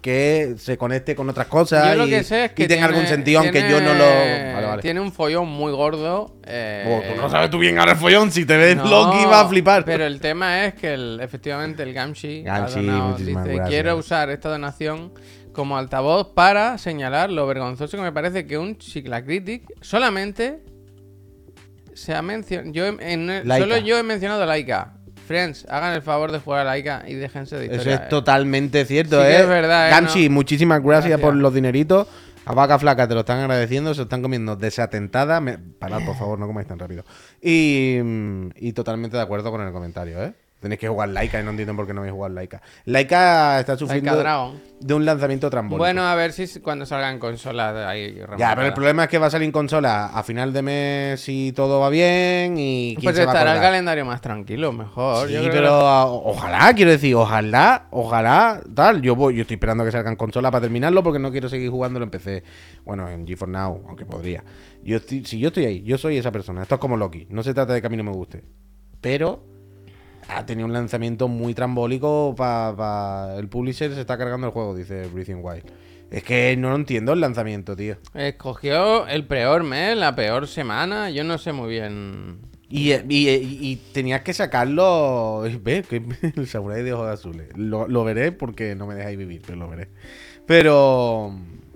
[0.02, 2.88] que se conecte con otras cosas Yo lo y, que sé es que y tenga
[2.88, 4.04] tiene- algún sentido, aunque yo no lo...
[4.06, 4.82] tiene- Vale, vale.
[4.82, 6.36] Tiene un follón muy gordo.
[6.46, 9.26] eh, Oh, tú no sabes tú bien ahora el follón, si te ves no, Loki
[9.26, 9.84] va a flipar.
[9.86, 13.68] Pero el tema es que el- efectivamente el Gamshi, ha Gamshi, donado, dice, gracias.
[13.70, 15.14] quiero usar esta donación
[15.54, 20.60] como altavoz para señalar lo vergonzoso que me parece que un Critic solamente
[21.94, 22.72] se ha mencionado.
[22.72, 24.94] Yo en solo yo he mencionado Laika.
[25.30, 27.96] Friends, hagan el favor de jugar a Laika y déjense de Eso historia.
[27.98, 29.42] es totalmente cierto, Sí ¿eh?
[29.42, 29.92] es verdad, ¿eh?
[29.92, 30.34] Gamshi, No.
[30.34, 31.22] muchísimas gracias, Gracias.
[31.22, 32.08] por los dineritos.
[32.48, 35.40] A vaca flaca te lo están agradeciendo, se lo están comiendo desatentada.
[35.40, 35.60] Me...
[35.60, 37.04] Parad, por favor, no comáis tan rápido.
[37.44, 38.00] Y,
[38.56, 40.34] y totalmente de acuerdo con el comentario, ¿eh?
[40.60, 42.62] Tenéis que jugar Laika y no entiendo por qué no vais a jugar Laika.
[42.84, 45.78] Laika está sufriendo Laika de un lanzamiento trambólico.
[45.84, 49.28] Bueno, a ver si cuando salgan consolas ahí ya, pero el problema es que va
[49.28, 53.16] a salir en consola a final de mes si todo va bien y quién Pues
[53.16, 55.28] se va a estará el calendario más tranquilo, mejor.
[55.28, 59.02] Sí, Yo creo pero que- a- ojalá, quiero decir, ojalá, ojalá, tal.
[59.02, 62.04] Yo voy, yo estoy esperando que salgan consola para terminarlo porque no quiero seguir jugándolo
[62.04, 62.44] en PC.
[62.84, 64.44] Bueno, en GeForce Now, aunque podría.
[64.84, 66.64] Yo estoy, si yo estoy ahí, yo soy esa persona.
[66.64, 67.28] Esto es como Loki.
[67.30, 68.44] No se trata de que a mí no me guste.
[69.02, 69.44] Pero
[70.30, 75.08] ha tenido un lanzamiento muy trambólico para el publisher se está cargando el juego, dice
[75.08, 75.64] Breathing Wild.
[76.12, 77.98] Es que no lo entiendo el lanzamiento, tío.
[78.16, 81.10] Escogió el peor mes, la peor semana.
[81.12, 82.40] Yo no sé muy bien.
[82.68, 85.44] Y, y- y- y tenías que sacarlo.
[85.62, 86.02] Ve, que
[86.36, 87.50] el samurai de ojos azules.
[87.56, 89.90] Lo, lo veré porque no me dejáis vivir, pero lo veré.
[90.48, 91.32] Pero.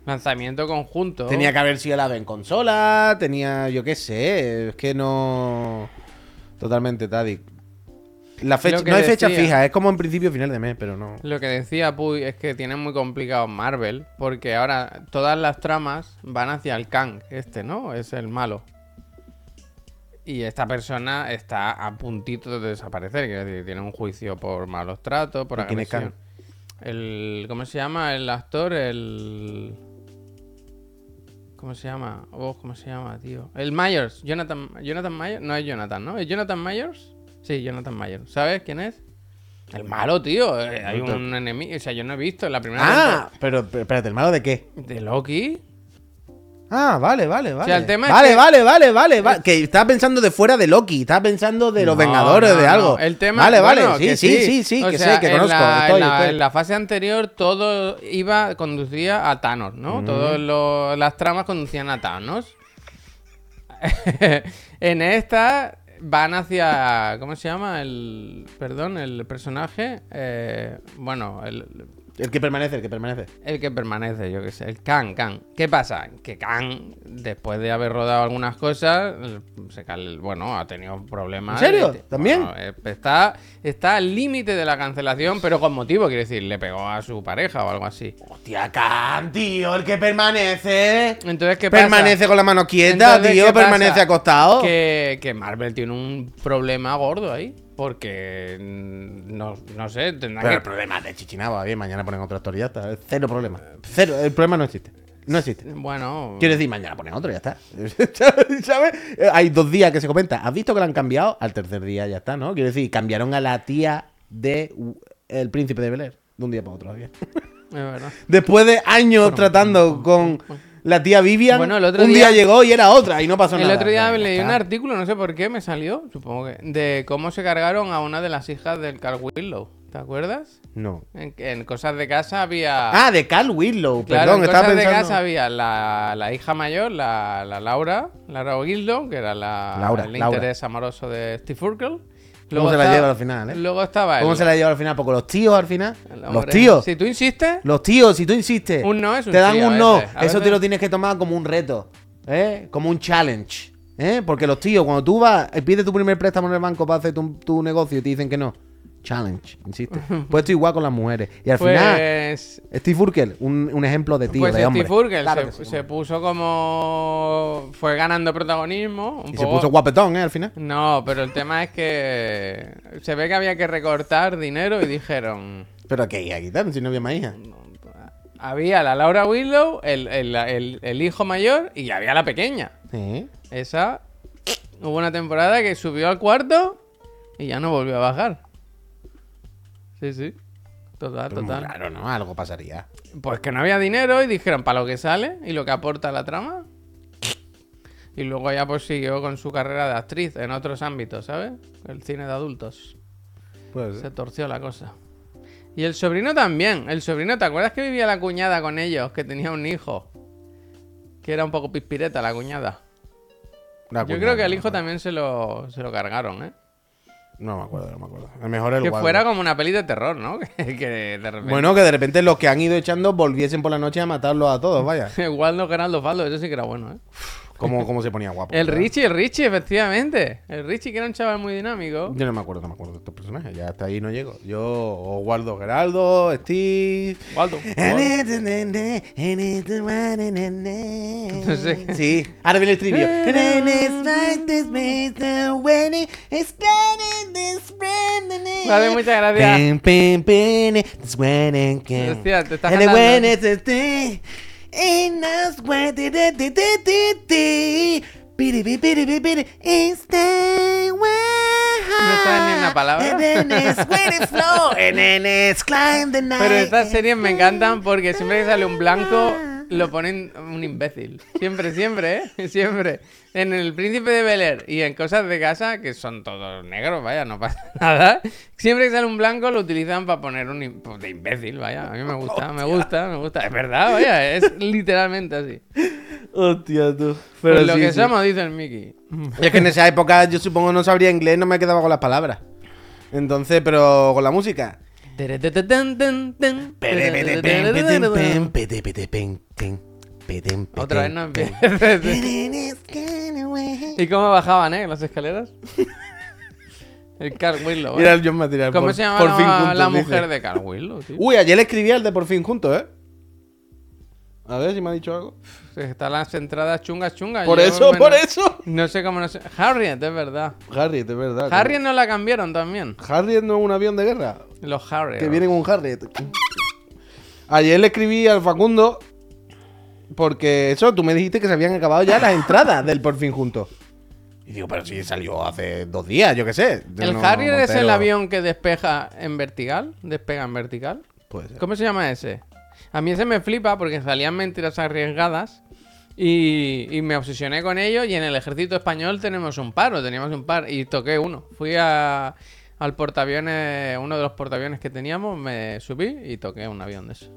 [0.05, 1.27] Lanzamiento conjunto.
[1.27, 3.15] Tenía que haber sido la en consola.
[3.19, 3.69] Tenía.
[3.69, 4.69] Yo qué sé.
[4.69, 5.89] Es que no.
[6.59, 7.41] Totalmente, Tadic.
[8.43, 11.15] La fecha, no hay fecha fija, es como en principio final de mes, pero no.
[11.21, 14.05] Lo que decía Puy es que tienen muy complicado Marvel.
[14.17, 17.93] Porque ahora todas las tramas van hacia el Kang, este, ¿no?
[17.93, 18.63] Es el malo.
[20.25, 23.27] Y esta persona está a puntito de desaparecer.
[23.45, 26.13] Decir, tiene un juicio por malos tratos, por ¿Y quién es agresión.
[26.81, 27.45] El.
[27.47, 28.73] ¿Cómo se llama el actor?
[28.73, 29.75] El.
[31.57, 32.27] ¿Cómo se llama?
[32.31, 33.49] Oh, ¿Cómo se llama, tío?
[33.55, 34.21] El Myers.
[34.23, 35.41] Jonathan, Jonathan Myers.
[35.41, 36.17] No es Jonathan, ¿no?
[36.17, 37.12] ¿Es Jonathan Myers?
[37.43, 38.31] Sí, Jonathan Myers.
[38.31, 39.01] ¿Sabes quién es?
[39.73, 40.59] El malo, tío.
[40.61, 41.75] Eh, Hay un enemigo.
[41.75, 44.41] O sea, yo no he visto la primera Ah, pero, pero espérate, ¿el malo de
[44.43, 44.67] qué?
[44.75, 45.59] de Loki.
[46.75, 47.65] Ah, vale, vale, vale.
[47.65, 49.41] sea, el tema es vale, que- vale, vale, vale, vale.
[49.43, 52.67] Que estaba pensando de fuera de Loki, estaba pensando de los No, Vengadores, no, de
[52.67, 52.97] algo.
[52.97, 55.27] El tema Vale, bueno, vale, sí, que sí, sí, sí, O que sea, sé, que
[55.27, 55.59] en conozco.
[55.59, 56.29] la, estoy, en la- estoy.
[56.31, 60.03] en la fase anterior todo iba, conducía a Thanos, ¿no?
[60.03, 60.39] Todas
[60.97, 62.55] las tramas conducían a Thanos.
[64.79, 67.17] en esta van hacia.
[67.19, 67.81] ¿Cómo se llama?
[67.81, 68.45] El.
[68.59, 70.01] Perdón, el personaje.
[70.11, 71.65] eh, bueno, el,
[72.17, 73.25] El que permanece, el que permanece.
[73.43, 75.39] el que permanece, yo qué sé, el Kang, Kang.
[75.57, 76.09] ¿Qué pasa?
[76.21, 79.15] Que Kang, después de haber rodado algunas cosas,
[79.69, 81.59] se cal- bueno, ha tenido problemas.
[81.61, 81.95] ¿En serio?
[82.09, 82.43] ¿También?
[82.45, 86.59] bueno, eh, está, está al límite de la cancelación, pero con motivo, quiere decir, le
[86.59, 88.15] pegó a su pareja o algo así.
[88.29, 91.17] Hostia, Khan, tío, el que permanece.
[91.25, 91.83] Entonces, ¿qué pasa?
[91.83, 94.61] Permanece con la mano quieta, Entonces, tío, permanece acostado.
[94.61, 97.55] Que, que Marvel tiene un problema gordo ahí.
[97.75, 100.55] Porque no, no sé, tendrá Pero que.
[100.57, 102.97] el problema de Chichinabo, bien, mañana ponen otro actor y ya está.
[103.07, 103.59] Cero problema.
[103.83, 104.91] Cero, el problema no existe.
[105.25, 105.71] No existe.
[105.73, 106.37] Bueno.
[106.39, 107.57] Quiero decir, mañana ponen otro y ya está.
[108.63, 108.93] ¿Sabes?
[109.31, 110.37] Hay dos días que se comenta.
[110.45, 111.37] ¿Has visto que lo han cambiado?
[111.39, 112.53] Al tercer día ya está, ¿no?
[112.53, 114.73] Quiero decir, cambiaron a la tía de
[115.27, 116.17] El Príncipe de Bel Air.
[116.37, 116.93] De un día para otro.
[116.93, 117.11] bien.
[117.21, 118.11] Es verdad.
[118.27, 120.39] Después de años tratando con
[120.83, 122.27] la tía Vivian, Bueno, el otro un día...
[122.29, 123.75] día- llegó y era otra y no pasó El nada.
[123.75, 127.31] otro día leí un artículo, no sé por qué me salió, supongo que, de cómo
[127.31, 129.69] se cargaron a una de las hijas del Carl Willow.
[129.91, 130.59] ¿Te acuerdas?
[130.73, 131.03] No.
[131.13, 132.89] En, en Cosas de Casa había.
[133.05, 134.97] Ah, de Carl Willow, claro, perdón, en estaba Cosas pensando.
[134.97, 139.77] de Casa había la, la hija mayor, la, la Laura, Laura Willow, que era la,
[139.79, 140.35] Laura, el Laura.
[140.37, 141.99] interés amoroso de Steve Urkel.
[142.55, 143.55] ¿Cómo se la lleva al final, eh?
[143.55, 144.95] Luego estaba ¿Cómo el- se la lleva al final?
[144.95, 145.95] Porque los tíos al final.
[146.13, 146.85] el Los tíos.
[146.85, 148.83] Si tú insistes, Los tíos, si tú insistes.
[148.83, 149.95] Un no es un Te dan sí a un no.
[149.95, 150.51] veces, a Eso te veces.
[150.51, 151.89] lo tienes que tomar como un reto.
[152.27, 152.67] ¿eh?
[152.71, 153.71] Como un challenge.
[153.97, 154.21] ¿eh?
[154.25, 156.99] Porque los tíos, cuando tú vas y pides tu primer préstamo en el banco para
[156.99, 158.53] hacer tu, tu negocio y te dicen que no.
[159.03, 159.99] Challenge, insiste.
[160.29, 161.29] Pues esto igual con las mujeres.
[161.43, 162.61] Y al final, pues.
[162.73, 164.91] Steve Urkel, un, un ejemplo de tío, Pues de Steve hombre.
[164.91, 167.69] Urkel Claro se, que sí, se puso como.
[167.73, 169.23] Fue ganando protagonismo.
[169.25, 170.21] Un Y se puso guapetón, ¿eh?
[170.21, 170.51] Al final.
[170.55, 175.65] No, pero el tema es que se ve que había que recortar dinero y dijeron,
[175.87, 177.33] Pero que aquí quitar si no había más hija.
[178.39, 182.71] había la Laura Willow, el, el- el- el hijo mayor y había la pequeña.
[182.91, 183.27] Sí.
[183.51, 184.01] Esa,
[184.81, 186.77] hubo una temporada que subió al cuarto
[187.37, 188.42] y ya no volvió a bajar.
[190.03, 190.35] Sí, sí.
[190.97, 191.63] Total, Pero muy total.
[191.63, 192.09] raro, ¿no?
[192.09, 192.87] Algo pasaría.
[193.21, 196.11] Pues que no había dinero y dijeron para lo que sale y lo que aporta
[196.11, 196.65] la trama.
[198.17, 201.53] Y luego ya pues siguió con su carrera de actriz en otros ámbitos, ¿sabes?
[201.87, 202.97] El cine de adultos.
[203.71, 204.91] Pues Se torció la cosa.
[205.77, 206.89] Y el sobrino también.
[206.89, 209.13] El sobrino, ¿te acuerdas que vivía la cuñada con ellos?
[209.13, 210.11] Que tenía un hijo.
[211.21, 212.81] Que era un poco pispireta la cuñada.
[213.89, 216.53] Yo creo que al hijo también se lo, se lo cargaron, ¿eh?
[217.43, 218.29] No me acuerdo, no me acuerdo.
[218.41, 220.39] Lo mejor el Que fuera como una peli de terror, ¿no?
[220.57, 221.49] Que, que de repente...
[221.49, 224.49] Bueno, que de repente los que han ido echando volviesen por la noche a matarlos
[224.49, 225.09] a todos, vaya.
[225.29, 226.97] Waldo Geraldo Faldo, eso sí que era bueno, ¿eh?
[227.63, 228.53] Cómo, cómo se ponía guapo.
[228.53, 228.79] El ¿verdad?
[228.81, 230.41] Richie, el Richie, efectivamente.
[230.49, 232.13] El Richie, que era un chaval muy dinámico.
[232.15, 233.55] Yo no me acuerdo, no me acuerdo de estos personajes.
[233.55, 234.37] Ya hasta ahí no llego.
[234.45, 237.15] Yo, Oswaldo Geraldo, Steve.
[237.35, 237.59] Waldo.
[241.45, 241.87] No sé.
[241.93, 243.07] Sí, ahora viene el estribillo.
[248.67, 249.57] Me hace mucha gracia.
[252.11, 252.99] Hostia, te estás cantando.
[261.89, 263.05] No sabes ni una palabra.
[266.39, 269.35] Pero estas series me encantan porque siempre que sale un blanco
[269.77, 271.21] lo ponen un imbécil.
[271.39, 272.47] Siempre, siempre, ¿eh?
[272.47, 272.99] Siempre.
[273.33, 277.03] En El Príncipe de Bel Air y en Cosas de Casa, que son todos negros,
[277.03, 278.21] vaya, no pasa nada.
[278.57, 281.87] Siempre que sale un blanco lo utilizan para poner un im- pues, de imbécil, vaya.
[281.87, 283.39] A mí me gusta, me gusta, me gusta.
[283.41, 285.61] Es verdad, vaya, es literalmente así.
[286.33, 287.15] Hostia, tú.
[287.41, 288.95] Pues lo que somos, dice el Mickey.
[289.41, 291.99] Es que en esa época yo supongo no sabría inglés, no me quedaba con las
[291.99, 292.39] palabras.
[293.11, 294.79] Entonces, pero con la música.
[300.75, 301.59] Otra vez no empieza.
[303.97, 304.87] ¿Y cómo bajaban, eh?
[304.87, 305.53] Las escaleras.
[307.19, 307.95] El Carl Willow.
[307.95, 308.15] Mira ¿eh?
[308.15, 308.71] el John Material.
[308.71, 309.99] ¿Cómo por- se llama por la, fin juntos, la dice.
[310.01, 311.15] mujer de Carl Willow, tío?
[311.19, 312.85] Uy, ayer le escribí al de por fin juntos, ¿eh?
[314.45, 315.35] A ver si me ha dicho algo.
[315.75, 317.45] Están las entradas chungas chungas.
[317.45, 318.59] Por yo eso, por eso.
[318.65, 319.39] No sé cómo no sé.
[319.57, 320.55] Harriet, es verdad.
[320.69, 321.51] Harriet, es verdad.
[321.51, 322.95] Harriet no la cambiaron también.
[323.07, 324.39] Harriet no es un avión de guerra.
[324.61, 325.19] Los Harriet.
[325.19, 326.03] Que viene con un Harriet.
[327.47, 328.99] Ayer le escribí al Facundo
[330.15, 333.31] porque eso, tú me dijiste que se habían acabado ya las entradas del por fin
[333.31, 333.69] juntos.
[334.45, 336.83] Y digo, pero si salió hace dos días, yo qué sé.
[336.93, 339.95] Yo ¿El no Harrier es el avión que despeja en vertical?
[340.01, 341.01] ¿Despega en vertical?
[341.29, 341.57] Puede ser.
[341.57, 342.41] ¿Cómo se llama ese?
[342.93, 345.63] A mí ese me flipa porque salían mentiras arriesgadas
[346.15, 350.31] y, me obsesioné con ello y en el ejército español tenemos un par, o teníamos
[350.31, 351.45] un par y toqué uno.
[351.57, 352.35] Fui a-
[352.77, 357.13] al portaaviones, uno de los portaaviones que teníamos, me subí y toqué un avión de
[357.13, 357.31] eso.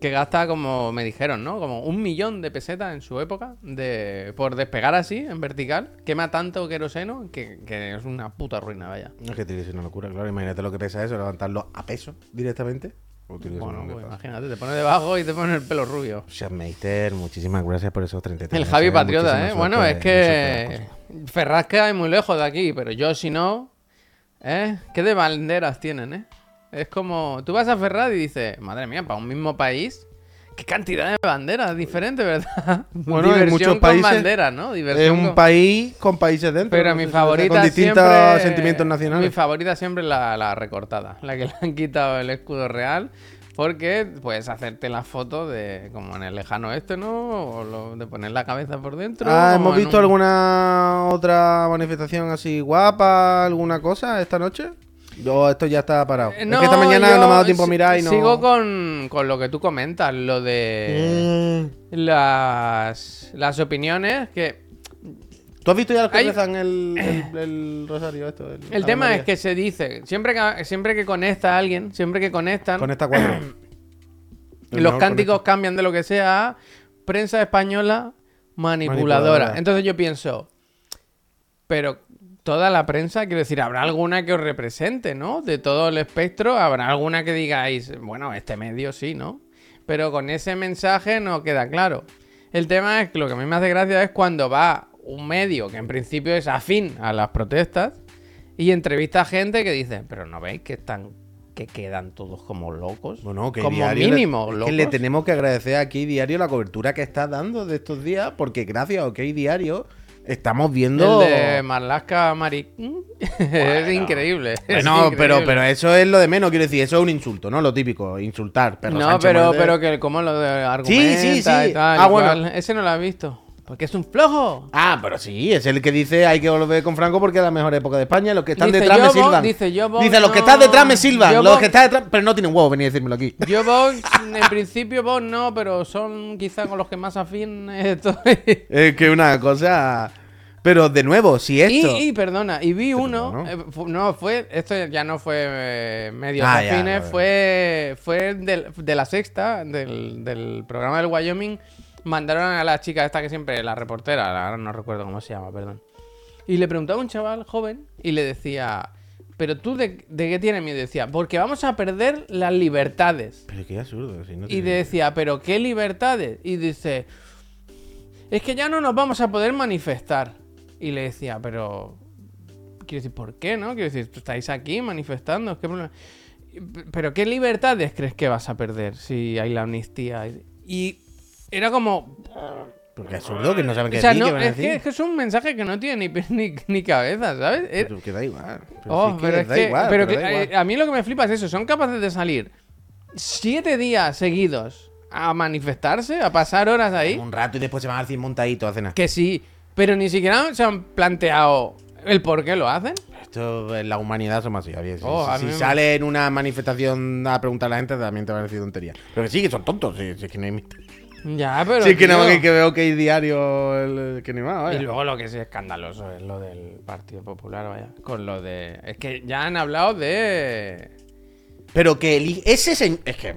[0.00, 1.58] Que gasta como me dijeron, ¿no?
[1.58, 5.96] Como un millón de pesetas en su época de por despegar así, en vertical.
[6.04, 9.12] Quema tanto queroseno que, es una puta ruina, vaya.
[9.24, 10.28] Es que tiene que ser una locura, claro.
[10.28, 12.92] Imagínate lo que pesa eso, levantarlo a peso directamente.
[13.26, 16.24] Bueno, pues imagínate, te pone debajo y te pone el pelo rubio.
[16.28, 16.56] Sean
[17.14, 18.60] muchísimas gracias por esos 33.
[18.60, 19.52] El Javi Patriota, ¿eh?
[19.54, 20.86] Bueno, es que.
[21.26, 23.70] Ferrazca es muy lejos de aquí, pero yo si no,
[24.40, 24.78] ¿eh?
[24.94, 26.24] ¿Qué de banderas tienen, eh?
[26.72, 30.06] Es como, tú vas a Ferraz y dices, madre mía, para un mismo país,
[30.56, 32.86] qué cantidad de banderas diferentes, ¿verdad?
[32.92, 34.74] Bueno, Diversión muchos con países- banderas, ¿no?
[34.74, 36.70] Es un con- país con países dentro.
[36.70, 38.42] Pero no mi favorita Con distintos siempre...
[38.42, 39.26] sentimientos nacionales.
[39.28, 43.10] Mi favorita siempre es la, la recortada, la que le han quitado el escudo real.
[43.56, 47.50] Porque puedes hacerte la foto de, como en el lejano este, ¿no?
[47.50, 49.30] O lo- de poner la cabeza por dentro.
[49.30, 54.70] Ah, ¿Hemos en visto un- alguna otra manifestación así guapa, alguna cosa esta noche?
[55.22, 56.32] Yo esto ya está parado.
[56.32, 58.10] Eh, es que esta mañana no me ha dado tiempo a mirar y no.
[58.10, 61.96] Sigo con, con lo que tú comentas, lo de Mm.
[61.96, 64.64] las, las opiniones que...
[65.62, 68.50] ¿Tú has visto ya los que Hay- rezan el, el- el rosario esto?
[68.70, 69.16] El, tema María?
[69.18, 72.90] es que se dice, siempre que, siempre que conecta a alguien, siempre que conectan, Con
[72.90, 73.54] esta cuatro.
[74.72, 76.56] Los cánticos cambian de lo que sea a
[77.06, 78.12] prensa española
[78.56, 78.94] manipuladora.
[79.46, 79.58] Manipuladora.
[79.58, 80.48] Entonces yo pienso,
[81.68, 82.00] pero
[82.44, 85.42] toda la prensa, quiero decir, habrá alguna que os represente, ¿no?
[85.42, 89.40] De todo el espectro, habrá alguna que digáis, bueno, este medio sí, ¿no?
[89.86, 92.04] Pero con ese mensaje no queda claro.
[92.52, 95.26] El tema es que lo que a mí me hace gracia es cuando va un
[95.26, 98.00] medio que en principio es afín a las protestas
[98.56, 101.10] y entrevista a gente que dice, pero no veis que están
[101.54, 103.22] que quedan todos como locos.
[103.22, 104.66] Bueno, que como le- mínimo, es locos.
[104.66, 108.32] que le tenemos que agradecer aquí diario la cobertura que está dando de estos días,
[108.36, 109.86] porque gracias a OK Diario
[110.26, 111.22] estamos viendo.
[111.22, 112.68] El de Marlaska Mari.
[113.38, 114.54] es increíble.
[114.68, 117.60] Bueno, pero, pero eso es lo de menos, quiero decir, eso es un insulto, ¿no?
[117.60, 118.78] Lo típico, insultar.
[118.80, 121.38] Pero no, Sánchez pero, pero que como lo de argumenta sí, sí.
[121.38, 122.28] y tal, Ah, y bueno.
[122.28, 122.52] cual.
[122.54, 123.40] Ese no lo has visto.
[123.66, 124.68] Porque es un flojo.
[124.74, 127.50] Ah, pero sí, es el que dice hay que volver con Franco porque es la
[127.50, 128.34] mejor época de España.
[128.34, 129.42] Los que están Dice, detrás me silban.
[129.42, 131.32] dice, yo, Vox, Dice, los que están detrás me silban.
[131.32, 132.04] Yo, Los que están detrás.
[132.10, 133.34] Pero no tienen huevo venir a decírmelo aquí.
[133.48, 134.02] Yo Vox,
[134.34, 138.14] en principio Vox no, pero son quizá con los que más afín estoy.
[138.68, 140.10] Es que una cosa.
[140.62, 141.98] Pero de nuevo, si esto.
[141.98, 143.46] Y, y, perdona, y vi uno, ¿no?
[143.48, 147.00] eh, fu- no, fue, esto ya no fue eh, medios Ah, vale.
[147.02, 151.58] fue, fue del- de la sexta, del, del programa del Wyoming,
[152.04, 155.50] mandaron a la chica esta que siempre, la reportera, ahora no recuerdo cómo se llama,
[155.52, 155.82] perdón.
[156.46, 158.90] Y le preguntaba a un chaval joven y le decía,
[159.36, 160.76] pero tú de, de qué tienes miedo?
[160.76, 163.44] Y decía, porque vamos a perder las libertades.
[163.48, 164.24] Pero qué absurdo.
[164.24, 166.38] si no Y tiene- decía, ¿pero qué libertades?
[166.44, 167.06] Y dice,
[168.30, 170.34] es que ya no nos vamos a poder manifestar.
[170.80, 171.96] Y le decía, pero...
[172.86, 173.68] Quiero decir, ¿por qué, no?
[173.74, 175.58] Quiero decir, estáis aquí manifestando.
[175.58, 175.90] ¿qué problema?
[176.92, 180.28] ¿Pero qué libertades crees que vas a perder si hay la amnistía?
[180.66, 180.98] Y
[181.56, 182.16] era como...
[182.94, 184.70] Porque es absurdo que no saben qué O sea, decir, no, a es, que, decir.
[184.76, 187.62] es que es un mensaje que no tiene ni, ni, ni cabeza, ¿sabes?
[187.70, 188.60] Es- Pero que da igual.
[188.84, 190.58] Pero Oh, sí pero es da que, igual, pero pero que, da eh, igual.
[190.60, 192.52] a mí lo que me flipa es eso, son capaces de salir
[193.16, 197.98] siete días seguidos a manifestarse, a pasar horas ahí, Un rato y después se van
[197.98, 198.94] al cine montadito a cenar.
[198.94, 199.42] que sí,
[199.74, 202.94] pero ni siquiera se han planteado el por qué lo hacen.
[203.22, 204.72] Esto en la humanidad somos así.
[204.72, 204.98] Javier.
[204.98, 208.24] Si, Oh, a si me- sale en una manifestación a preguntar a la gente, también
[208.26, 208.96] te van a decir tonterías.
[209.14, 209.96] Pero que sí, que son tontos.
[209.96, 210.86] Sí, es que no hay misterio.
[211.24, 211.82] Ya, pero.
[211.84, 214.62] Sí, es que nada más que, que veo que hay diario el, que ni más,
[214.62, 214.78] vaya.
[214.78, 217.88] Y luego lo que es escandaloso es lo del Partido Popular, vaya.
[218.02, 218.78] Con lo de.
[218.84, 220.90] Es que ya han hablado de.
[221.72, 223.00] Pero que eli- ese señor.
[223.04, 223.34] Es que.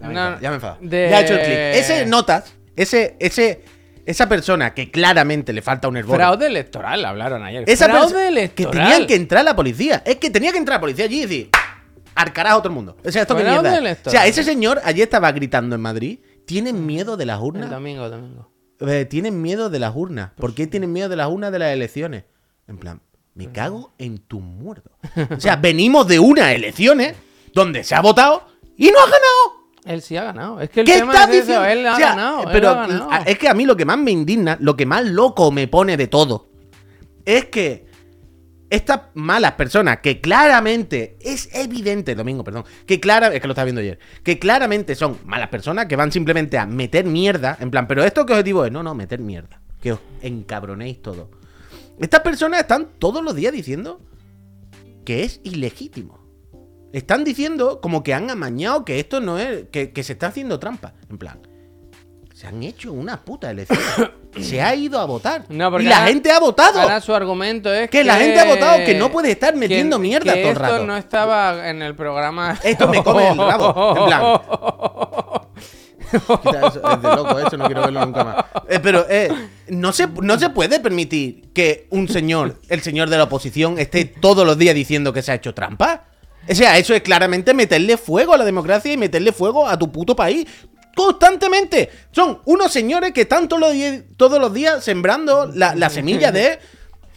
[0.00, 0.78] Ya me, No, enfado, ya me he enfadado.
[0.82, 1.56] de- Ya he hecho el clic.
[1.56, 3.62] Ese notas, ese, ese,
[4.04, 6.16] esa persona que claramente le falta un hervor.
[6.16, 7.64] Fraude electoral, hablaron ayer.
[7.68, 8.72] Esa Fraude electoral.
[8.72, 10.02] Que tenían que entrar la policía.
[10.04, 11.50] Es que tenía que entrar la policía allí y decir.
[12.14, 12.96] Al carajo todo el mundo.
[13.02, 13.78] O sea, esto que mierda.
[13.78, 14.06] electoral.
[14.06, 16.18] O sea, ese señor ayer estaba gritando en Madrid.
[16.46, 17.70] ¿Tienen miedo de las El urnas?
[17.70, 18.50] domingo, domingo.
[18.80, 20.32] Eh, tienen miedo de las urnas.
[20.36, 22.24] ¿Por qué tienen miedo de las urnas de las elecciones?
[22.66, 23.00] En plan,
[23.34, 24.90] me cago en tu muerto.
[25.36, 27.16] O sea, venimos de unas elecciones
[27.54, 28.44] donde se ha votado
[28.76, 29.62] y no ha ganado.
[29.84, 30.60] Él sí ha ganado.
[30.60, 31.64] Es que el ¿Qué tema estás es eso, diciendo?
[31.68, 32.42] Él ha O sea, ganado.
[32.44, 33.10] él Pero ha ganado.
[33.10, 35.66] a- es que a mí lo que más me indigna, lo que más loco me
[35.68, 36.48] pone de todo,
[37.24, 37.86] es que
[38.72, 43.66] estas malas personas que claramente, es evidente, Domingo, perdón, que clara, es que lo estaba
[43.66, 47.86] viendo ayer, que claramente son malas personas que van simplemente a meter mierda, en plan,
[47.86, 51.30] pero esto qué objetivo es, no, no, meter mierda, que os encabronéis todo.
[52.00, 54.00] Estas personas están todos los días diciendo
[55.04, 56.22] que es ilegítimo.
[56.94, 59.66] Están diciendo como que han amañado que esto no es.
[59.70, 60.94] que, que se está haciendo trampa.
[61.10, 61.38] En plan.
[62.42, 63.78] Se han hecho una puta elección.
[64.40, 65.44] se ha ido a votar.
[65.48, 66.80] No, porque y la ahora- gente ha votado.
[66.80, 70.02] Ahora su argumento es Que la gente ha votado que no puede estar metiendo que-
[70.02, 70.84] mierda que todo el esto rato.
[70.84, 72.58] no estaba en el programa.
[72.64, 73.94] Esto me come el rabo.
[73.96, 74.40] En plan.
[76.12, 78.36] Eso, es de loco, eso no quiero verlo nunca más.
[78.68, 79.30] Eh, pero eh,
[79.68, 84.04] no, se, no se puede permitir que un señor, el señor de la oposición, esté
[84.04, 86.04] todos los días diciendo que se ha hecho trampa.
[86.50, 89.90] O sea, eso es claramente meterle fuego a la democracia y meterle fuego a tu
[89.92, 90.44] puto país.
[90.94, 91.90] Constantemente.
[92.10, 96.32] Son unos señores que están todos los días, todos los días sembrando la, la semilla
[96.32, 96.58] de.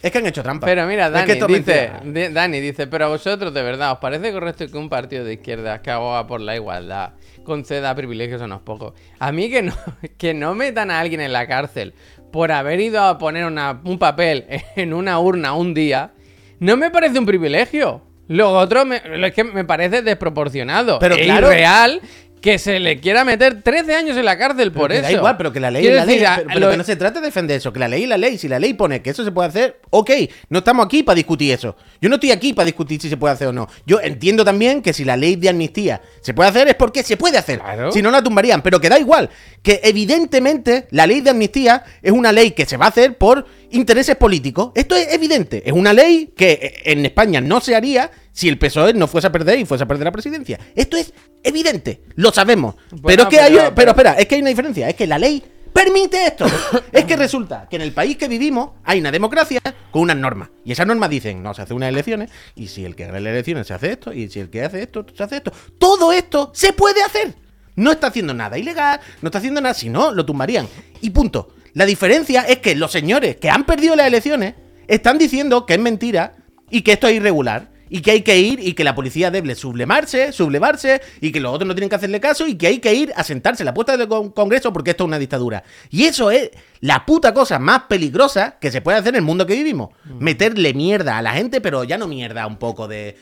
[0.02, 0.66] Es que han hecho trampa.
[0.66, 3.98] Pero mira, Es Dani que dice, di- Dani dice, pero a vosotros de verdad, ¿os
[3.98, 8.44] parece correcto que un partido de izquierda que aboga por la igualdad conceda privilegios a
[8.44, 8.92] unos pocos?
[9.18, 9.72] A mí que no,
[10.18, 11.94] que no metan a alguien en la cárcel
[12.30, 14.44] por haber ido a poner una- un papel
[14.76, 16.12] en una urna un día,
[16.60, 18.02] no me parece un privilegio.
[18.28, 20.98] Lo otro me, lo es que me parece desproporcionado.
[20.98, 22.00] Pero e claro- irreal
[22.40, 25.02] que se le quiera meter 13 años en la cárcel por que eso.
[25.04, 26.24] Da igual, pero que la ley Quiero es la ley.
[26.24, 28.08] a- pero pero lo- que no se trata de defender eso, que la ley es
[28.08, 28.38] la ley.
[28.38, 30.10] Si la ley pone que eso se puede hacer, ok,
[30.50, 31.76] no estamos aquí para discutir eso.
[32.00, 33.68] Yo no estoy aquí para discutir si se puede hacer o no.
[33.84, 37.16] Yo entiendo también que si la ley de amnistía se puede hacer es porque se
[37.16, 37.58] puede hacer.
[37.58, 37.90] Claro.
[37.90, 39.28] Si no la tumbarían, pero que da igual.
[39.62, 43.46] Que evidentemente la ley de amnistía es una ley que se va a hacer por
[43.70, 44.70] intereses políticos.
[44.74, 45.62] Esto es evidente.
[45.66, 49.28] Es una ley que eh, en España no se haría si el PSOE no fuese
[49.28, 50.60] a perder y fuese a perder la presidencia.
[50.74, 52.02] Esto es evidente.
[52.16, 52.74] Lo sabemos.
[53.02, 53.52] pero es que pero- hay.
[53.54, 54.90] Pero, pero- espera, es que hay una diferencia.
[54.90, 56.44] Es que la ley permite esto.
[56.92, 59.58] es que resulta que en el país que vivimos hay una democracia
[59.90, 60.50] con unas normas.
[60.66, 62.30] Y esas normas dicen, no, se hace unas elecciones.
[62.54, 64.12] Y si el que gana las elecciones se hace esto.
[64.12, 65.50] Y si el que hace esto, se hace esto.
[65.78, 67.34] Todo esto se puede hacer.
[67.74, 70.68] No está haciendo nada ilegal, no está haciendo nada, si no, lo tumbarían.
[71.00, 71.54] Y punto.
[71.72, 74.54] La diferencia es que los señores que han perdido las elecciones
[74.88, 76.36] están diciendo que es mentira
[76.70, 77.74] y que esto es irregular.
[77.88, 81.54] Y que hay que ir y que la policía debe sublemarse, sublevarse y que los
[81.54, 83.74] otros no tienen que hacerle caso y que hay que ir a sentarse en la
[83.74, 85.62] puerta del con- Congreso porque esto es una dictadura.
[85.90, 89.46] Y eso es la puta cosa más peligrosa que se puede hacer en el mundo
[89.46, 89.90] que vivimos.
[90.18, 93.16] Meterle mierda a la gente, pero ya no mierda un poco de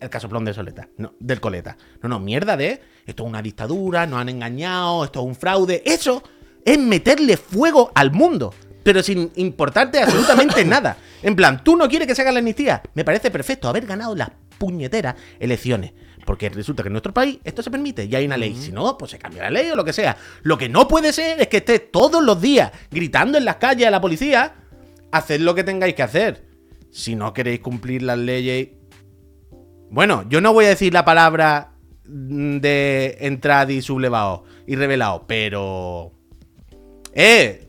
[0.00, 1.76] el casoplón de Soleta, no, del Coleta.
[2.02, 5.82] No, no, mierda de esto es una dictadura, nos han engañado, esto es un fraude.
[5.86, 6.22] Eso
[6.64, 8.54] es meterle fuego al mundo.
[8.84, 10.96] Pero sin importarte absolutamente nada.
[11.22, 12.82] En plan, tú no quieres que se haga la amnistía.
[12.94, 15.92] Me parece perfecto haber ganado las puñeteras elecciones.
[16.24, 18.54] Porque resulta que en nuestro país esto se permite y hay una ley.
[18.54, 20.16] Si no, pues se cambia la ley o lo que sea.
[20.42, 23.86] Lo que no puede ser es que estés todos los días gritando en las calles
[23.86, 24.54] a la policía,
[25.12, 26.44] haced lo que tengáis que hacer.
[26.90, 28.68] Si no queréis cumplir las leyes...
[29.90, 31.72] Bueno, yo no voy a decir la palabra
[32.06, 36.12] mm, de entrada y sublevado y revelado, pero...
[37.12, 37.68] Eh,